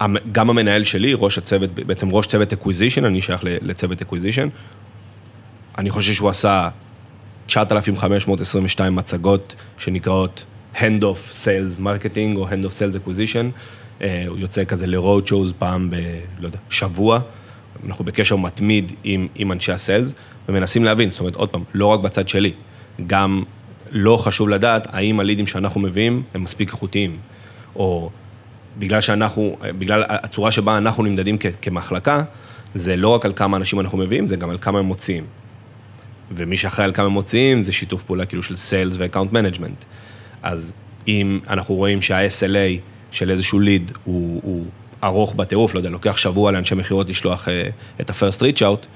המ- 0.00 0.16
גם 0.32 0.50
המנהל 0.50 0.84
שלי, 0.84 1.14
ראש 1.16 1.38
הצוות, 1.38 1.70
בעצם 1.74 2.08
ראש 2.10 2.26
צוות 2.26 2.52
acquisition, 2.52 3.04
אני 3.04 3.20
שייך 3.20 3.40
לצוות 3.44 4.02
acquisition. 4.02 4.48
אני 5.78 5.90
חושב 5.90 6.12
שהוא 6.12 6.28
עשה 6.28 6.68
9,522 7.46 8.96
מצגות 8.96 9.54
שנקראות 9.78 10.44
Hand 10.74 11.02
off 11.02 11.32
Sales 11.44 11.80
Marketing 11.80 12.36
או 12.36 12.48
Hand 12.48 12.64
off 12.66 12.70
Sales 12.70 12.96
Acquisition. 12.96 13.44
אה, 14.02 14.24
הוא 14.28 14.38
יוצא 14.38 14.64
כזה 14.64 14.86
ל-road 14.86 15.28
shows 15.28 15.52
פעם 15.58 15.90
ב... 15.90 15.94
לא 16.38 16.46
יודע, 16.46 16.58
שבוע. 16.70 17.20
אנחנו 17.86 18.04
בקשר 18.04 18.36
מתמיד 18.36 18.92
עם, 19.04 19.28
עם 19.34 19.52
אנשי 19.52 19.72
ה 19.72 19.78
sales, 19.78 20.14
ומנסים 20.48 20.84
להבין, 20.84 21.10
זאת 21.10 21.20
אומרת, 21.20 21.34
עוד 21.34 21.48
פעם, 21.48 21.62
לא 21.74 21.86
רק 21.86 22.00
בצד 22.00 22.28
שלי, 22.28 22.52
גם 23.06 23.42
לא 23.90 24.16
חשוב 24.16 24.48
לדעת 24.48 24.94
האם 24.94 25.20
הלידים 25.20 25.46
שאנחנו 25.46 25.80
מביאים 25.80 26.22
הם 26.34 26.42
מספיק 26.42 26.72
איכותיים, 26.72 27.16
או 27.76 28.10
בגלל 28.78 29.00
שאנחנו, 29.00 29.56
בגלל 29.78 30.04
הצורה 30.08 30.50
שבה 30.50 30.78
אנחנו 30.78 31.02
נמדדים 31.02 31.36
כ- 31.40 31.46
כמחלקה, 31.62 32.22
זה 32.74 32.96
לא 32.96 33.08
רק 33.08 33.24
על 33.24 33.32
כמה 33.36 33.56
אנשים 33.56 33.80
אנחנו 33.80 33.98
מביאים, 33.98 34.28
זה 34.28 34.36
גם 34.36 34.50
על 34.50 34.58
כמה 34.60 34.78
הם 34.78 34.84
מוציאים. 34.84 35.24
ומי 36.32 36.56
שאחראי 36.56 36.84
על 36.84 36.92
כמה 36.92 37.06
הם 37.06 37.12
מוציאים 37.12 37.62
זה 37.62 37.72
שיתוף 37.72 38.02
פעולה 38.02 38.26
כאילו 38.26 38.42
של 38.42 38.56
sales 38.56 38.96
ו 38.98 39.02
account 39.02 39.32
management. 39.32 39.84
אז 40.42 40.72
אם 41.08 41.40
אנחנו 41.48 41.74
רואים 41.74 42.02
שה-SLA 42.02 42.80
של 43.10 43.30
איזשהו 43.30 43.60
ליד 43.60 43.92
הוא, 44.04 44.40
הוא 44.44 44.66
ארוך 45.04 45.34
בטירוף, 45.34 45.74
לא 45.74 45.78
יודע, 45.78 45.90
לוקח 45.90 46.16
שבוע 46.16 46.52
לאנשי 46.52 46.74
מכירות 46.74 47.08
לשלוח 47.08 47.48
אה, 47.48 47.68
את 48.00 48.10
ה-first 48.10 48.40
reach 48.40 48.60
out, 48.60 48.86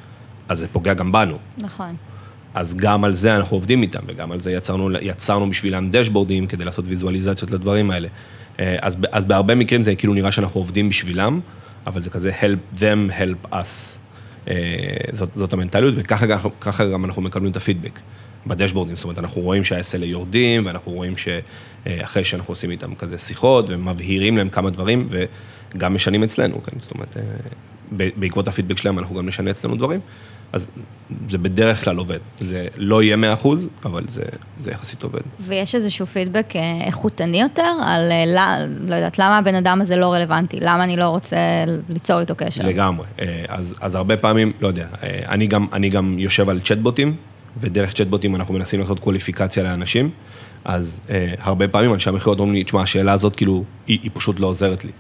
אז 0.49 0.59
זה 0.59 0.69
פוגע 0.69 0.95
גם 0.95 1.13
בנו. 1.13 1.39
נכון. 1.59 1.97
אז 2.55 2.75
גם 2.75 3.05
על 3.05 3.15
זה 3.15 3.37
אנחנו 3.37 3.57
עובדים 3.57 3.83
איתם, 3.83 4.01
וגם 4.07 4.33
על 4.33 4.41
זה 4.41 4.53
יצרנו, 4.53 4.89
יצרנו 5.01 5.51
בשבילם 5.51 5.91
דשבורדים 5.91 6.47
כדי 6.47 6.65
לעשות 6.65 6.85
ויזואליזציות 6.89 7.51
לדברים 7.51 7.91
האלה. 7.91 8.09
אה, 8.61 8.77
אז, 8.81 8.97
אז 9.13 9.25
בהרבה 9.25 9.55
מקרים 9.55 9.83
זה 9.83 9.95
כאילו 9.95 10.15
נראה 10.15 10.33
שאנחנו 10.33 10.61
עובדים 10.61 10.89
בשבילם, 10.89 11.41
אבל 11.87 12.03
זה 12.03 12.11
כזה 12.11 12.31
help 12.41 12.81
them, 12.81 13.13
help 13.21 13.53
us. 13.53 13.99
אה, 14.49 14.55
זאת, 15.13 15.29
זאת 15.35 15.53
המנטליות, 15.53 15.95
וככה 15.97 16.27
גם, 16.27 16.39
ככה 16.61 16.91
גם 16.91 17.05
אנחנו 17.05 17.23
מקבלים 17.23 17.51
את 17.51 17.57
הפידבק 17.57 17.99
בדשבורדים. 18.47 18.97
זאת 18.97 19.05
אומרת, 19.05 19.19
אנחנו 19.19 19.43
רואים 19.43 19.65
שה-SLA 19.65 20.05
יורדים, 20.05 20.67
ואנחנו 20.67 20.93
רואים 20.93 21.15
שאחרי 21.17 22.25
שאנחנו 22.25 22.53
עושים 22.53 22.71
איתם 22.71 22.95
כזה 22.95 23.19
שיחות, 23.19 23.65
ומבהירים 23.69 24.37
להם 24.37 24.49
כמה 24.49 24.71
דברים, 24.71 25.09
וגם 25.75 25.95
משנים 25.95 26.23
אצלנו, 26.23 26.63
כן? 26.63 26.77
זאת 26.81 26.93
אומרת, 26.93 27.17
אה, 27.17 27.23
בעקבות 28.17 28.49
הפידבק 28.49 28.79
שלהם 28.79 28.99
אנחנו 28.99 29.17
גם 29.17 29.27
נשנה 29.27 29.51
אצלנו 29.51 29.77
דברים. 29.77 30.01
אז 30.53 30.71
זה 31.31 31.39
בדרך 31.39 31.85
כלל 31.85 31.97
עובד. 31.97 32.19
זה 32.39 32.67
לא 32.77 33.03
יהיה 33.03 33.17
100%, 33.17 33.47
אבל 33.85 34.05
זה, 34.09 34.23
זה 34.61 34.71
יחסית 34.71 35.03
עובד. 35.03 35.21
ויש 35.41 35.75
איזשהו 35.75 36.07
פידבק 36.07 36.57
אה, 36.57 36.87
איכותני 36.87 37.41
יותר 37.41 37.73
על, 37.83 38.13
אה, 38.13 38.25
לא, 38.27 38.67
לא 38.89 38.95
יודעת, 38.95 39.19
למה 39.19 39.39
הבן 39.39 39.55
אדם 39.55 39.81
הזה 39.81 39.97
לא 39.97 40.13
רלוונטי, 40.13 40.59
למה 40.61 40.85
אני 40.85 40.97
לא 40.97 41.09
רוצה 41.09 41.37
ליצור 41.89 42.21
איתו 42.21 42.35
קשר. 42.37 42.63
לגמרי. 42.63 43.07
אז, 43.49 43.75
אז 43.81 43.95
הרבה 43.95 44.17
פעמים, 44.17 44.53
לא 44.61 44.69
יודע, 44.69 44.87
אני 45.03 45.47
גם, 45.47 45.67
אני 45.73 45.89
גם 45.89 46.19
יושב 46.19 46.49
על 46.49 46.61
צ'טבוטים, 46.61 47.17
ודרך 47.57 47.93
צ'טבוטים 47.93 48.35
אנחנו 48.35 48.55
מנסים 48.55 48.81
לעשות 48.81 48.99
קווליפיקציה 48.99 49.63
לאנשים, 49.63 50.11
אז 50.65 51.01
אה, 51.11 51.35
הרבה 51.39 51.69
פעמים 51.69 51.95
אנשי 51.95 52.09
המכירות 52.09 52.39
אומרים 52.39 52.55
לי, 52.55 52.65
תשמע, 52.65 52.83
השאלה 52.83 53.13
הזאת 53.13 53.37
כאילו, 53.37 53.65
היא, 53.87 53.99
היא 54.03 54.11
פשוט 54.15 54.41
לא 54.41 54.47
עוזרת 54.47 54.85
לי. 54.85 54.91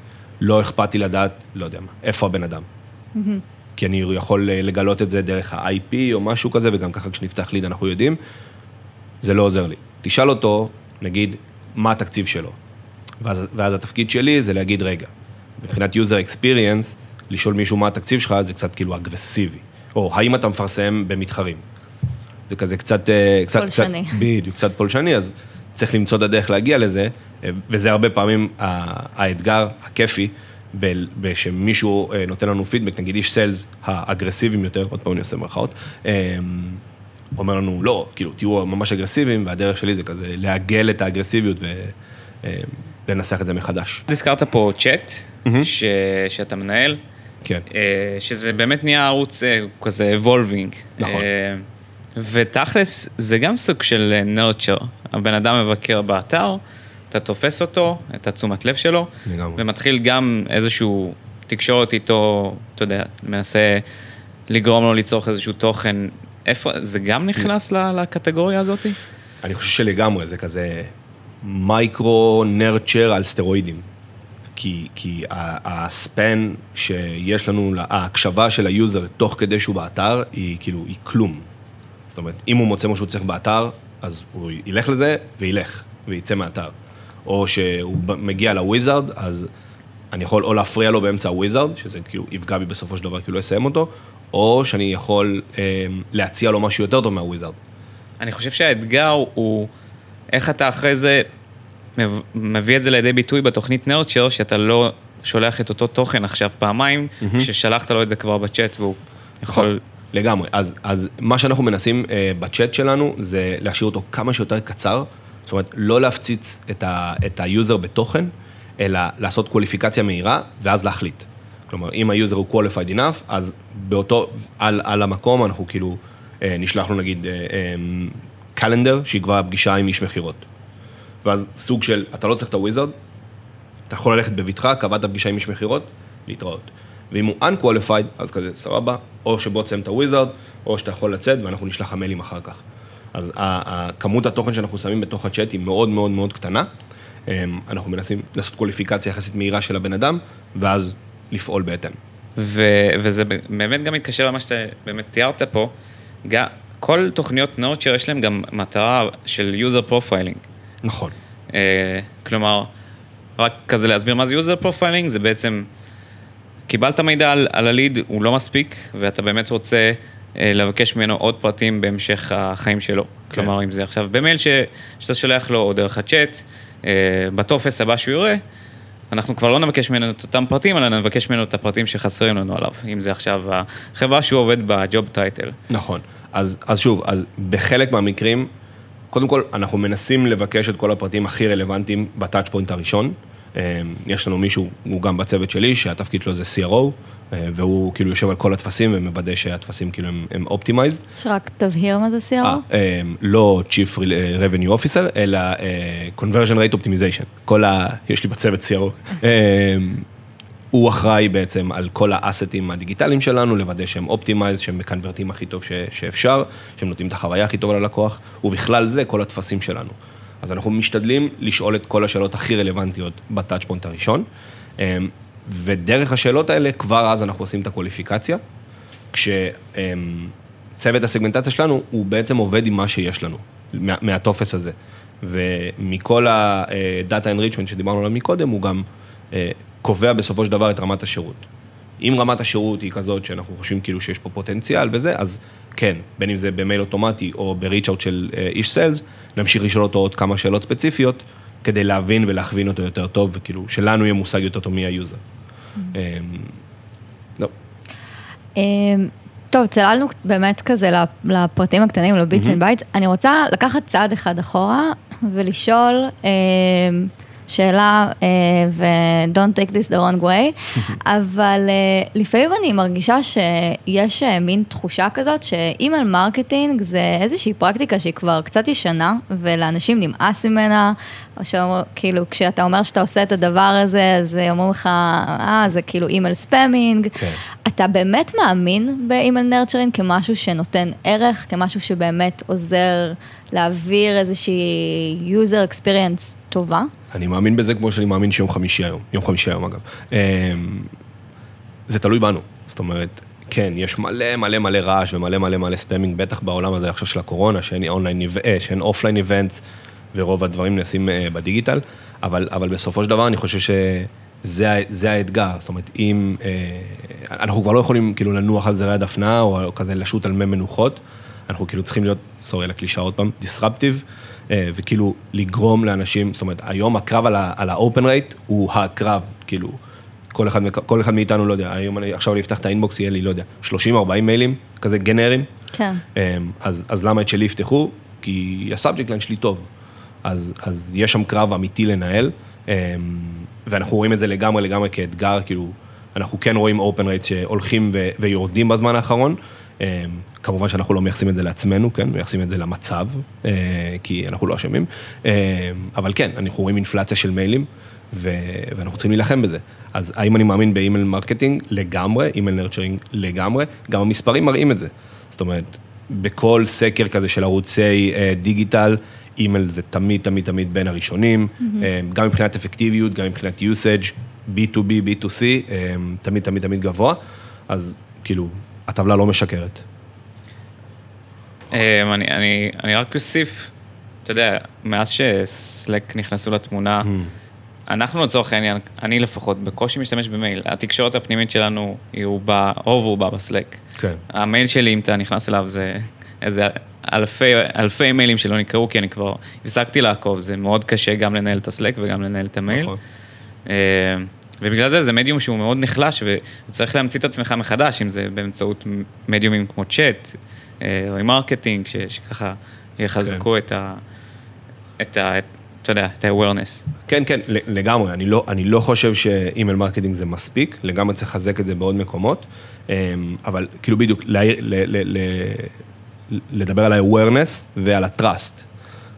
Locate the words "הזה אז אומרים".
283.84-284.70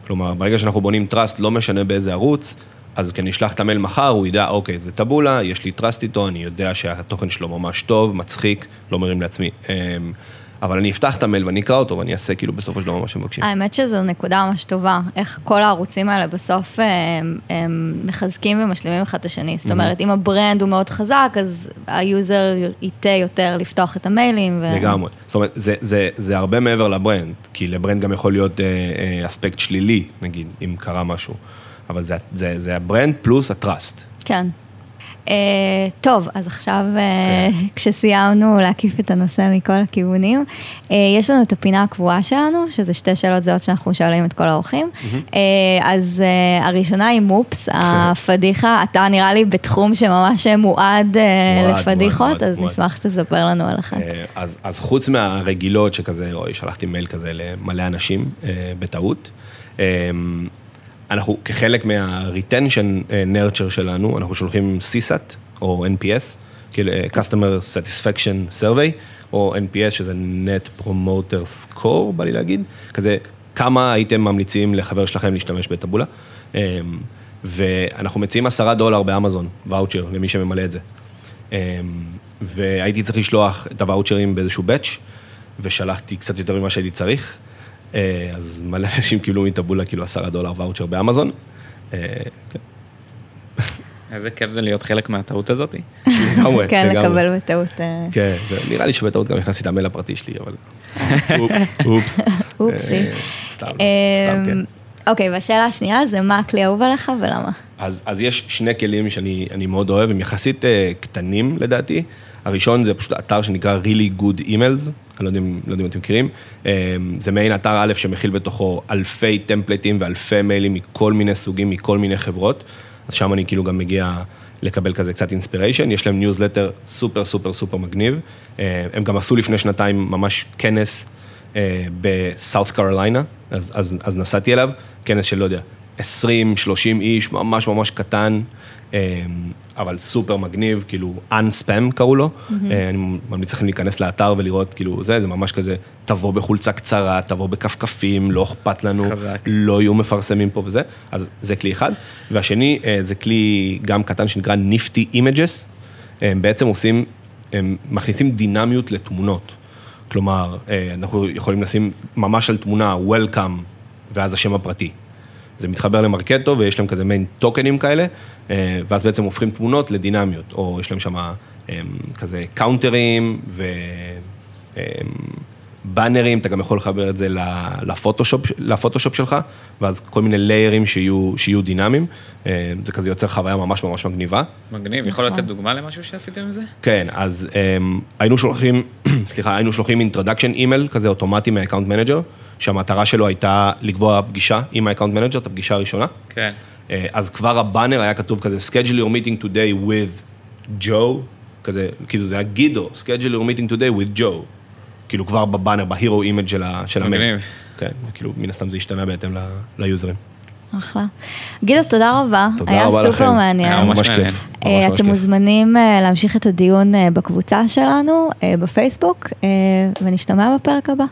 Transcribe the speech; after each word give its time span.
כלומר, 0.07 0.33
ברגע 0.33 0.57
שאנחנו 0.59 0.81
בונים 0.81 1.07
trust, 1.13 1.35
לא 1.39 1.51
משנה 1.51 1.83
באיזה 1.83 2.11
ערוץ, 2.11 2.55
אז 2.97 3.11
כשאני 3.11 3.29
אשלח 3.29 3.53
את 3.53 3.59
המייל 3.59 3.77
מחר, 3.77 4.07
הוא 4.07 4.27
ידע, 4.27 4.47
אוקיי, 4.47 4.79
זה 4.79 4.91
טאבולה, 4.91 5.43
יש 5.43 5.65
לי 5.65 5.71
trust 5.81 5.99
איתו, 6.01 6.27
אני 6.27 6.43
יודע 6.43 6.75
שהתוכן 6.75 7.29
שלו 7.29 7.59
ממש 7.59 7.81
טוב, 7.81 8.15
מצחיק, 8.15 8.65
לא 8.91 8.99
מרים 8.99 9.21
לעצמי. 9.21 9.49
אמ, 9.69 10.13
אבל 10.61 10.77
אני 10.77 10.91
אפתח 10.91 11.17
את 11.17 11.23
המייל 11.23 11.45
ואני 11.45 11.59
אקרא 11.59 11.75
אותו 11.75 11.97
ואני 11.97 12.13
אעשה 12.13 12.35
כאילו 12.35 12.53
בסופו 12.53 12.81
של 12.81 12.87
דבר 12.87 12.97
מה 12.97 13.07
שמבקשים. 13.07 13.43
האמת 13.43 13.73
שזו 13.73 14.03
נקודה 14.03 14.45
ממש 14.49 14.63
טובה, 14.63 14.99
איך 15.15 15.39
כל 15.43 15.61
הערוצים 15.61 16.09
האלה 16.09 16.27
בסוף 16.27 16.79
הם, 16.79 17.39
הם 17.49 18.01
מחזקים 18.05 18.63
ומשלימים 18.63 19.01
אחד 19.01 19.17
את 19.19 19.25
השני. 19.25 19.57
זאת 19.57 19.71
אומרת, 19.71 20.01
אם 20.01 20.09
ה-brand 20.09 20.61
הוא 20.61 20.69
מאוד 20.69 20.89
חזק, 20.89 21.33
אז 21.39 21.69
ה-user 21.87 22.55
ייטה 22.81 23.09
יותר 23.09 23.57
לפתוח 23.59 23.97
את 23.97 24.05
המיילים. 24.05 24.59
ו... 24.61 24.75
לגמרי. 24.75 25.09
זאת 25.25 25.35
אומרת, 25.35 25.51
זה, 25.55 25.75
זה, 25.81 26.09
זה 26.15 26.37
הרבה 26.37 26.59
מעבר 26.59 26.87
ל-brand, 26.87 27.35
כי 27.53 27.67
ל-brand 27.67 28.01
גם 28.01 28.13
יכול 28.13 28.31
להיות 28.31 28.59
אה, 28.59 28.65
אה, 28.65 29.25
אספקט 29.25 29.59
שלילי, 29.59 30.07
נגיד, 30.21 30.47
אם 30.61 30.75
קרה 30.79 31.03
משהו. 31.03 31.33
אבל 31.89 32.03
זה, 32.03 32.15
זה, 32.33 32.59
זה 32.59 32.75
ה-brand 32.75 33.15
פלוס 33.21 33.51
ה-trust. 33.51 34.01
כן. 34.25 34.47
Uh, 35.27 35.29
טוב, 36.01 36.27
אז 36.33 36.47
עכשיו 36.47 36.85
uh, 36.95 37.55
כשסיימנו 37.75 38.59
להקיף 38.59 38.99
את 38.99 39.11
הנושא 39.11 39.49
מכל 39.53 39.73
הכיוונים, 39.73 40.45
uh, 40.87 40.93
יש 41.17 41.29
לנו 41.29 41.43
את 41.43 41.53
הפינה 41.53 41.83
הקבועה 41.83 42.23
שלנו, 42.23 42.65
שזה 42.69 42.93
שתי 42.93 43.15
שאלות 43.15 43.43
זהות 43.43 43.63
שאנחנו 43.63 43.93
שואלים 43.93 44.25
את 44.25 44.33
כל 44.33 44.43
האורחים. 44.43 44.89
Uh, 45.13 45.33
אז 45.81 46.23
uh, 46.61 46.65
הראשונה 46.65 47.07
היא 47.07 47.21
מופס, 47.21 47.69
הפדיחה, 47.71 48.83
אתה 48.83 49.07
נראה 49.07 49.33
לי 49.33 49.45
בתחום 49.45 49.95
שממש 49.95 50.47
מועד 50.47 51.17
uh, 51.17 51.67
מועד, 51.67 51.79
לפדיחות, 51.79 52.27
מועד, 52.27 52.43
אז 52.43 52.57
מועד. 52.57 52.71
נשמח 52.71 52.95
שתספר 52.95 53.45
לנו 53.45 53.67
על 53.67 53.79
אחת. 53.79 53.97
אה, 53.97 54.25
אז, 54.35 54.57
אז 54.63 54.79
חוץ 54.79 55.09
מהרגילות 55.09 55.93
שכזה, 55.93 56.33
אוי, 56.33 56.53
שלחתי 56.53 56.85
מייל 56.85 57.07
כזה 57.07 57.31
למלא 57.33 57.87
אנשים 57.87 58.29
אה, 58.43 58.73
בטעות, 58.79 59.31
אה, 59.79 60.09
אנחנו 61.11 61.37
כחלק 61.45 61.85
מה-retention 61.85 63.11
אה, 63.11 63.23
nurture 63.33 63.69
שלנו, 63.69 64.17
אנחנו 64.17 64.35
שולחים 64.35 64.79
CSAT 64.81 65.35
או 65.61 65.85
NPS, 65.85 66.37
כאילו 66.71 66.91
אה, 66.91 67.03
Customer 67.13 67.61
Satisfaction 67.73 68.61
Survey, 68.61 68.91
או 69.33 69.55
NPS 69.55 69.91
שזה 69.91 70.13
Net 70.45 70.83
Promoter 70.83 71.73
Score, 71.75 72.11
בא 72.15 72.23
לי 72.23 72.31
להגיד, 72.31 72.63
כזה 72.93 73.17
כמה 73.55 73.93
הייתם 73.93 74.21
ממליצים 74.21 74.75
לחבר 74.75 75.05
שלכם 75.05 75.33
להשתמש 75.33 75.67
בטבולה, 75.67 76.05
אה, 76.55 76.79
ואנחנו 77.43 78.19
מציעים 78.19 78.45
עשרה 78.45 78.75
דולר 78.75 79.03
באמזון, 79.03 79.47
ואוצ'ר, 79.65 80.09
למי 80.13 80.27
שממלא 80.27 80.65
את 80.65 80.71
זה. 80.71 80.79
אמ, 81.51 81.57
והייתי 82.41 83.03
צריך 83.03 83.17
לשלוח 83.17 83.67
את 83.71 83.81
הוואוצ'רים 83.81 84.35
באיזשהו 84.35 84.63
באץ', 84.63 84.87
ושלחתי 85.59 86.15
קצת 86.15 86.39
יותר 86.39 86.59
ממה 86.59 86.69
שהייתי 86.69 86.91
צריך, 86.91 87.37
אז 88.35 88.63
מלא 88.65 88.87
אנשים 88.97 89.19
קיבלו 89.19 89.43
מטבולה 89.43 89.85
כאילו 89.85 90.03
עשרה 90.03 90.29
דולר 90.29 90.53
ואוצ'ר 90.57 90.85
באמזון. 90.85 91.31
אה, 91.93 91.99
כן, 92.49 92.59
איזה 94.11 94.29
כיף 94.29 94.51
זה 94.51 94.61
להיות 94.61 94.83
חלק 94.83 95.09
מהטעות 95.09 95.49
הזאת. 95.49 95.75
לגמרי, 96.07 96.67
כן. 96.67 96.89
לקבל 96.95 97.35
בטעות. 97.37 97.67
אה, 97.79 98.07
כן, 98.11 98.35
נראה 98.69 98.85
לי 98.85 98.93
שבטעות 98.93 99.27
גם 99.27 99.37
הכנסתי 99.37 99.61
את 99.61 99.67
המייל 99.67 99.85
הפרטי 99.85 100.15
שלי, 100.15 100.33
אבל... 100.39 100.51
אופ- 101.39 101.51
אופס. 101.85 102.19
אופסי. 102.59 102.93
אה, 102.93 103.11
סתם, 103.51 103.65
סתם, 103.67 104.43
כן. 104.45 104.51
אמ, 104.51 104.63
אוקיי, 105.07 105.29
והשאלה 105.29 105.65
השנייה 105.65 106.05
זה 106.05 106.21
מה 106.21 106.39
הכלי 106.39 106.63
האהוב 106.63 106.81
עליך 106.81 107.11
ולמה? 107.21 107.51
אז, 107.77 108.01
אז 108.05 108.21
יש 108.21 108.45
שני 108.47 108.71
כלים 108.79 109.09
שאני 109.09 109.47
אני 109.51 109.65
מאוד 109.65 109.89
אוהב, 109.89 110.09
הם 110.09 110.19
יחסית 110.19 110.63
uh, 110.63 110.67
קטנים 110.99 111.57
לדעתי. 111.61 112.03
הראשון 112.45 112.83
זה 112.83 112.93
פשוט 112.93 113.13
אתר 113.13 113.41
שנקרא 113.41 113.79
really 113.83 114.21
good 114.21 114.41
emails, 114.47 114.91
אני 115.19 115.25
לא 115.25 115.29
יודע, 115.29 115.39
לא 115.67 115.73
יודע 115.73 115.83
אם 115.83 115.89
אתם 115.89 115.99
מכירים. 115.99 116.29
Um, 116.63 116.67
זה 117.19 117.31
מעין 117.31 117.55
אתר 117.55 117.83
א' 117.83 117.93
שמכיל 117.93 118.31
בתוכו 118.31 118.81
אלפי 118.91 119.39
טמפלטים 119.39 119.97
ואלפי 120.01 120.41
מיילים 120.41 120.73
מכל 120.73 121.13
מיני 121.13 121.35
סוגים, 121.35 121.69
מכל 121.69 121.97
מיני 121.97 122.17
חברות. 122.17 122.63
אז 123.07 123.13
שם 123.13 123.33
אני 123.33 123.45
כאילו 123.45 123.63
גם 123.63 123.77
מגיע 123.77 124.13
לקבל 124.61 124.93
כזה 124.93 125.13
קצת 125.13 125.31
inspiration. 125.31 125.91
יש 125.91 126.05
להם 126.05 126.19
ניוזלטר 126.19 126.71
סופר 126.87 127.25
סופר 127.25 127.53
סופר 127.53 127.77
מגניב. 127.77 128.19
Uh, 128.57 128.59
הם 128.93 129.03
גם 129.03 129.17
עשו 129.17 129.35
לפני 129.35 129.57
שנתיים 129.57 130.11
ממש 130.11 130.45
כנס 130.57 131.05
בסאות' 132.01 132.71
קרוליינה, 132.71 133.21
אז, 133.51 133.71
אז, 133.73 133.97
אז 134.03 134.15
נסעתי 134.17 134.53
אליו, 134.53 134.69
כנס 135.05 135.25
של, 135.25 135.37
לא 135.37 135.43
יודע, 135.43 135.59
20-30 135.99 136.01
איש, 137.01 137.31
ממש 137.31 137.67
ממש 137.67 137.91
קטן, 137.91 138.41
אה, 138.41 138.41
אבל 139.77 139.97
סופר 139.97 140.37
מגניב, 140.37 140.83
כאילו, 140.87 141.13
Unspam 141.31 141.91
קראו 141.95 142.15
לו. 142.15 142.29
אה, 142.71 142.89
אני 142.89 142.97
ממליץ 143.29 143.53
לכם 143.53 143.65
להיכנס 143.65 143.99
לאתר 143.99 144.35
ולראות, 144.37 144.73
כאילו, 144.73 145.03
זה, 145.03 145.21
זה 145.21 145.27
ממש 145.27 145.51
כזה, 145.51 145.75
תבוא 146.05 146.33
בחולצה 146.33 146.71
קצרה, 146.71 147.21
תבוא 147.21 147.49
בכפכפים, 147.49 148.31
לא 148.31 148.43
אכפת 148.43 148.83
לנו, 148.83 149.03
חזק. 149.11 149.41
לא 149.45 149.81
יהיו 149.81 149.93
מפרסמים 149.93 150.49
פה 150.49 150.63
וזה, 150.65 150.81
אז 151.11 151.29
זה 151.41 151.55
כלי 151.55 151.71
אחד. 151.71 151.91
והשני, 152.31 152.79
אה, 152.85 152.97
זה 153.01 153.15
כלי 153.15 153.79
גם 153.81 154.03
קטן 154.03 154.27
שנקרא 154.27 154.55
Nifty 154.55 155.13
Images, 155.13 155.65
הם 156.21 156.41
בעצם 156.41 156.67
עושים, 156.67 157.05
הם 157.53 157.75
מכניסים 157.91 158.31
דינמיות 158.31 158.91
לתמונות. 158.91 159.51
כלומר, 160.11 160.57
אה, 160.69 160.93
אנחנו 160.93 161.29
יכולים 161.29 161.61
לשים 161.61 161.91
ממש 162.15 162.49
על 162.49 162.57
תמונה 162.57 162.95
Welcome, 163.07 163.61
ואז 164.13 164.33
השם 164.33 164.53
הפרטי. 164.53 164.91
זה 165.59 165.67
מתחבר 165.67 166.01
למרקטו 166.01 166.57
ויש 166.57 166.79
להם 166.79 166.87
כזה 166.87 167.03
מין 167.03 167.25
טוקנים 167.39 167.77
כאלה, 167.77 168.05
אה, 168.49 168.79
ואז 168.87 169.03
בעצם 169.03 169.23
הופכים 169.23 169.51
תמונות 169.51 169.91
לדינמיות, 169.91 170.53
או 170.53 170.77
יש 170.79 170.91
להם 170.91 170.99
שם 170.99 171.15
אה, 171.15 171.33
כזה 172.17 172.43
קאונטרים 172.53 173.39
ובאנרים, 175.85 176.39
אתה 176.39 176.49
גם 176.49 176.59
יכול 176.59 176.77
לחבר 176.77 177.09
את 177.09 177.17
זה 177.17 177.27
לפוטושופ, 177.81 178.41
לפוטושופ 178.57 179.15
שלך, 179.15 179.35
ואז 179.81 179.99
כל 179.99 180.21
מיני 180.21 180.37
ליירים 180.37 180.85
שיהיו, 180.85 181.33
שיהיו 181.37 181.61
דינמיים, 181.61 182.05
אה, 182.45 182.73
זה 182.85 182.91
כזה 182.91 183.09
יוצר 183.09 183.27
חוויה 183.27 183.55
ממש 183.55 183.83
ממש 183.83 184.05
מגניבה. 184.05 184.43
מגניב, 184.71 185.07
יכול 185.07 185.25
נכון. 185.25 185.39
לתת 185.39 185.47
דוגמה 185.47 185.73
למשהו 185.73 186.03
שעשיתם 186.03 186.41
עם 186.41 186.51
זה? 186.51 186.61
כן, 186.81 187.07
אז 187.11 187.47
um, 187.51 187.55
היינו 188.19 188.37
שולחים, 188.37 188.83
סליחה, 189.33 189.55
היינו 189.55 189.73
שולחים 189.73 189.99
introduction 189.99 190.51
email 190.51 190.87
כזה 190.87 191.07
אוטומטי 191.07 191.51
מה-account 191.51 191.87
manager, 191.87 192.21
שהמטרה 192.59 193.05
שלו 193.05 193.27
הייתה 193.27 193.71
לקבוע 193.81 194.21
פגישה 194.21 194.61
עם 194.71 194.87
ה-account 194.87 195.13
manager, 195.13 195.39
את 195.39 195.45
הפגישה 195.45 195.75
הראשונה. 195.75 196.05
כן. 196.29 196.51
אה, 196.91 197.05
אז 197.13 197.29
כבר 197.29 197.59
הבאנר 197.59 198.01
היה 198.01 198.13
כתוב 198.13 198.39
כזה, 198.39 198.57
schedule 198.57 198.99
your 199.03 199.07
meeting 199.25 199.43
today 199.43 199.89
with 199.89 200.21
Joe, 200.83 201.17
כזה, 201.63 201.89
כאילו 202.07 202.25
זה 202.25 202.35
היה 202.35 202.43
גידו, 202.43 202.89
schedule 202.95 203.33
your 203.33 203.51
meeting 203.51 203.71
today 203.71 203.99
with 203.99 204.19
Joe. 204.19 204.43
כאילו 205.09 205.25
כבר 205.25 205.45
בבאנר, 205.45 205.85
ב-hero 205.85 206.21
image 206.21 206.47
של, 206.47 206.63
המייל. 206.63 207.07
מגניב. 207.07 207.41
כן, 207.77 207.89
וכאילו 208.09 208.33
מן 208.37 208.49
הסתם 208.49 208.69
זה 208.69 208.77
השתנה 208.77 209.05
בהתאם 209.05 209.37
ל- 209.37 209.39
ליוזרים. 209.79 210.15
אחלה. 210.79 211.05
גידו, 211.63 211.83
תודה 211.83 212.21
רבה. 212.21 212.49
תודה 212.57 212.71
היה 212.71 212.85
רבה 212.85 213.01
לכם. 213.03 213.11
סופר 213.11 213.31
מעניין. 213.31 213.71
היה 213.73 213.83
ממש. 213.83 214.09
כיף. 214.09 214.47
אה, 214.65 214.87
ממש 214.89 214.99
אתם. 214.99 215.05
מוזמנים 215.05 215.77
אה, 215.77 215.99
להמשיך 216.01 216.35
את 216.35 216.45
הדיון 216.45 216.93
בקבוצה 217.13 217.67
שלנו, 217.67 218.29
בפייסבוק, 218.59 219.27
ונשתמע 220.01 220.55
בפרק 220.55 220.89
הבא. 220.89 221.03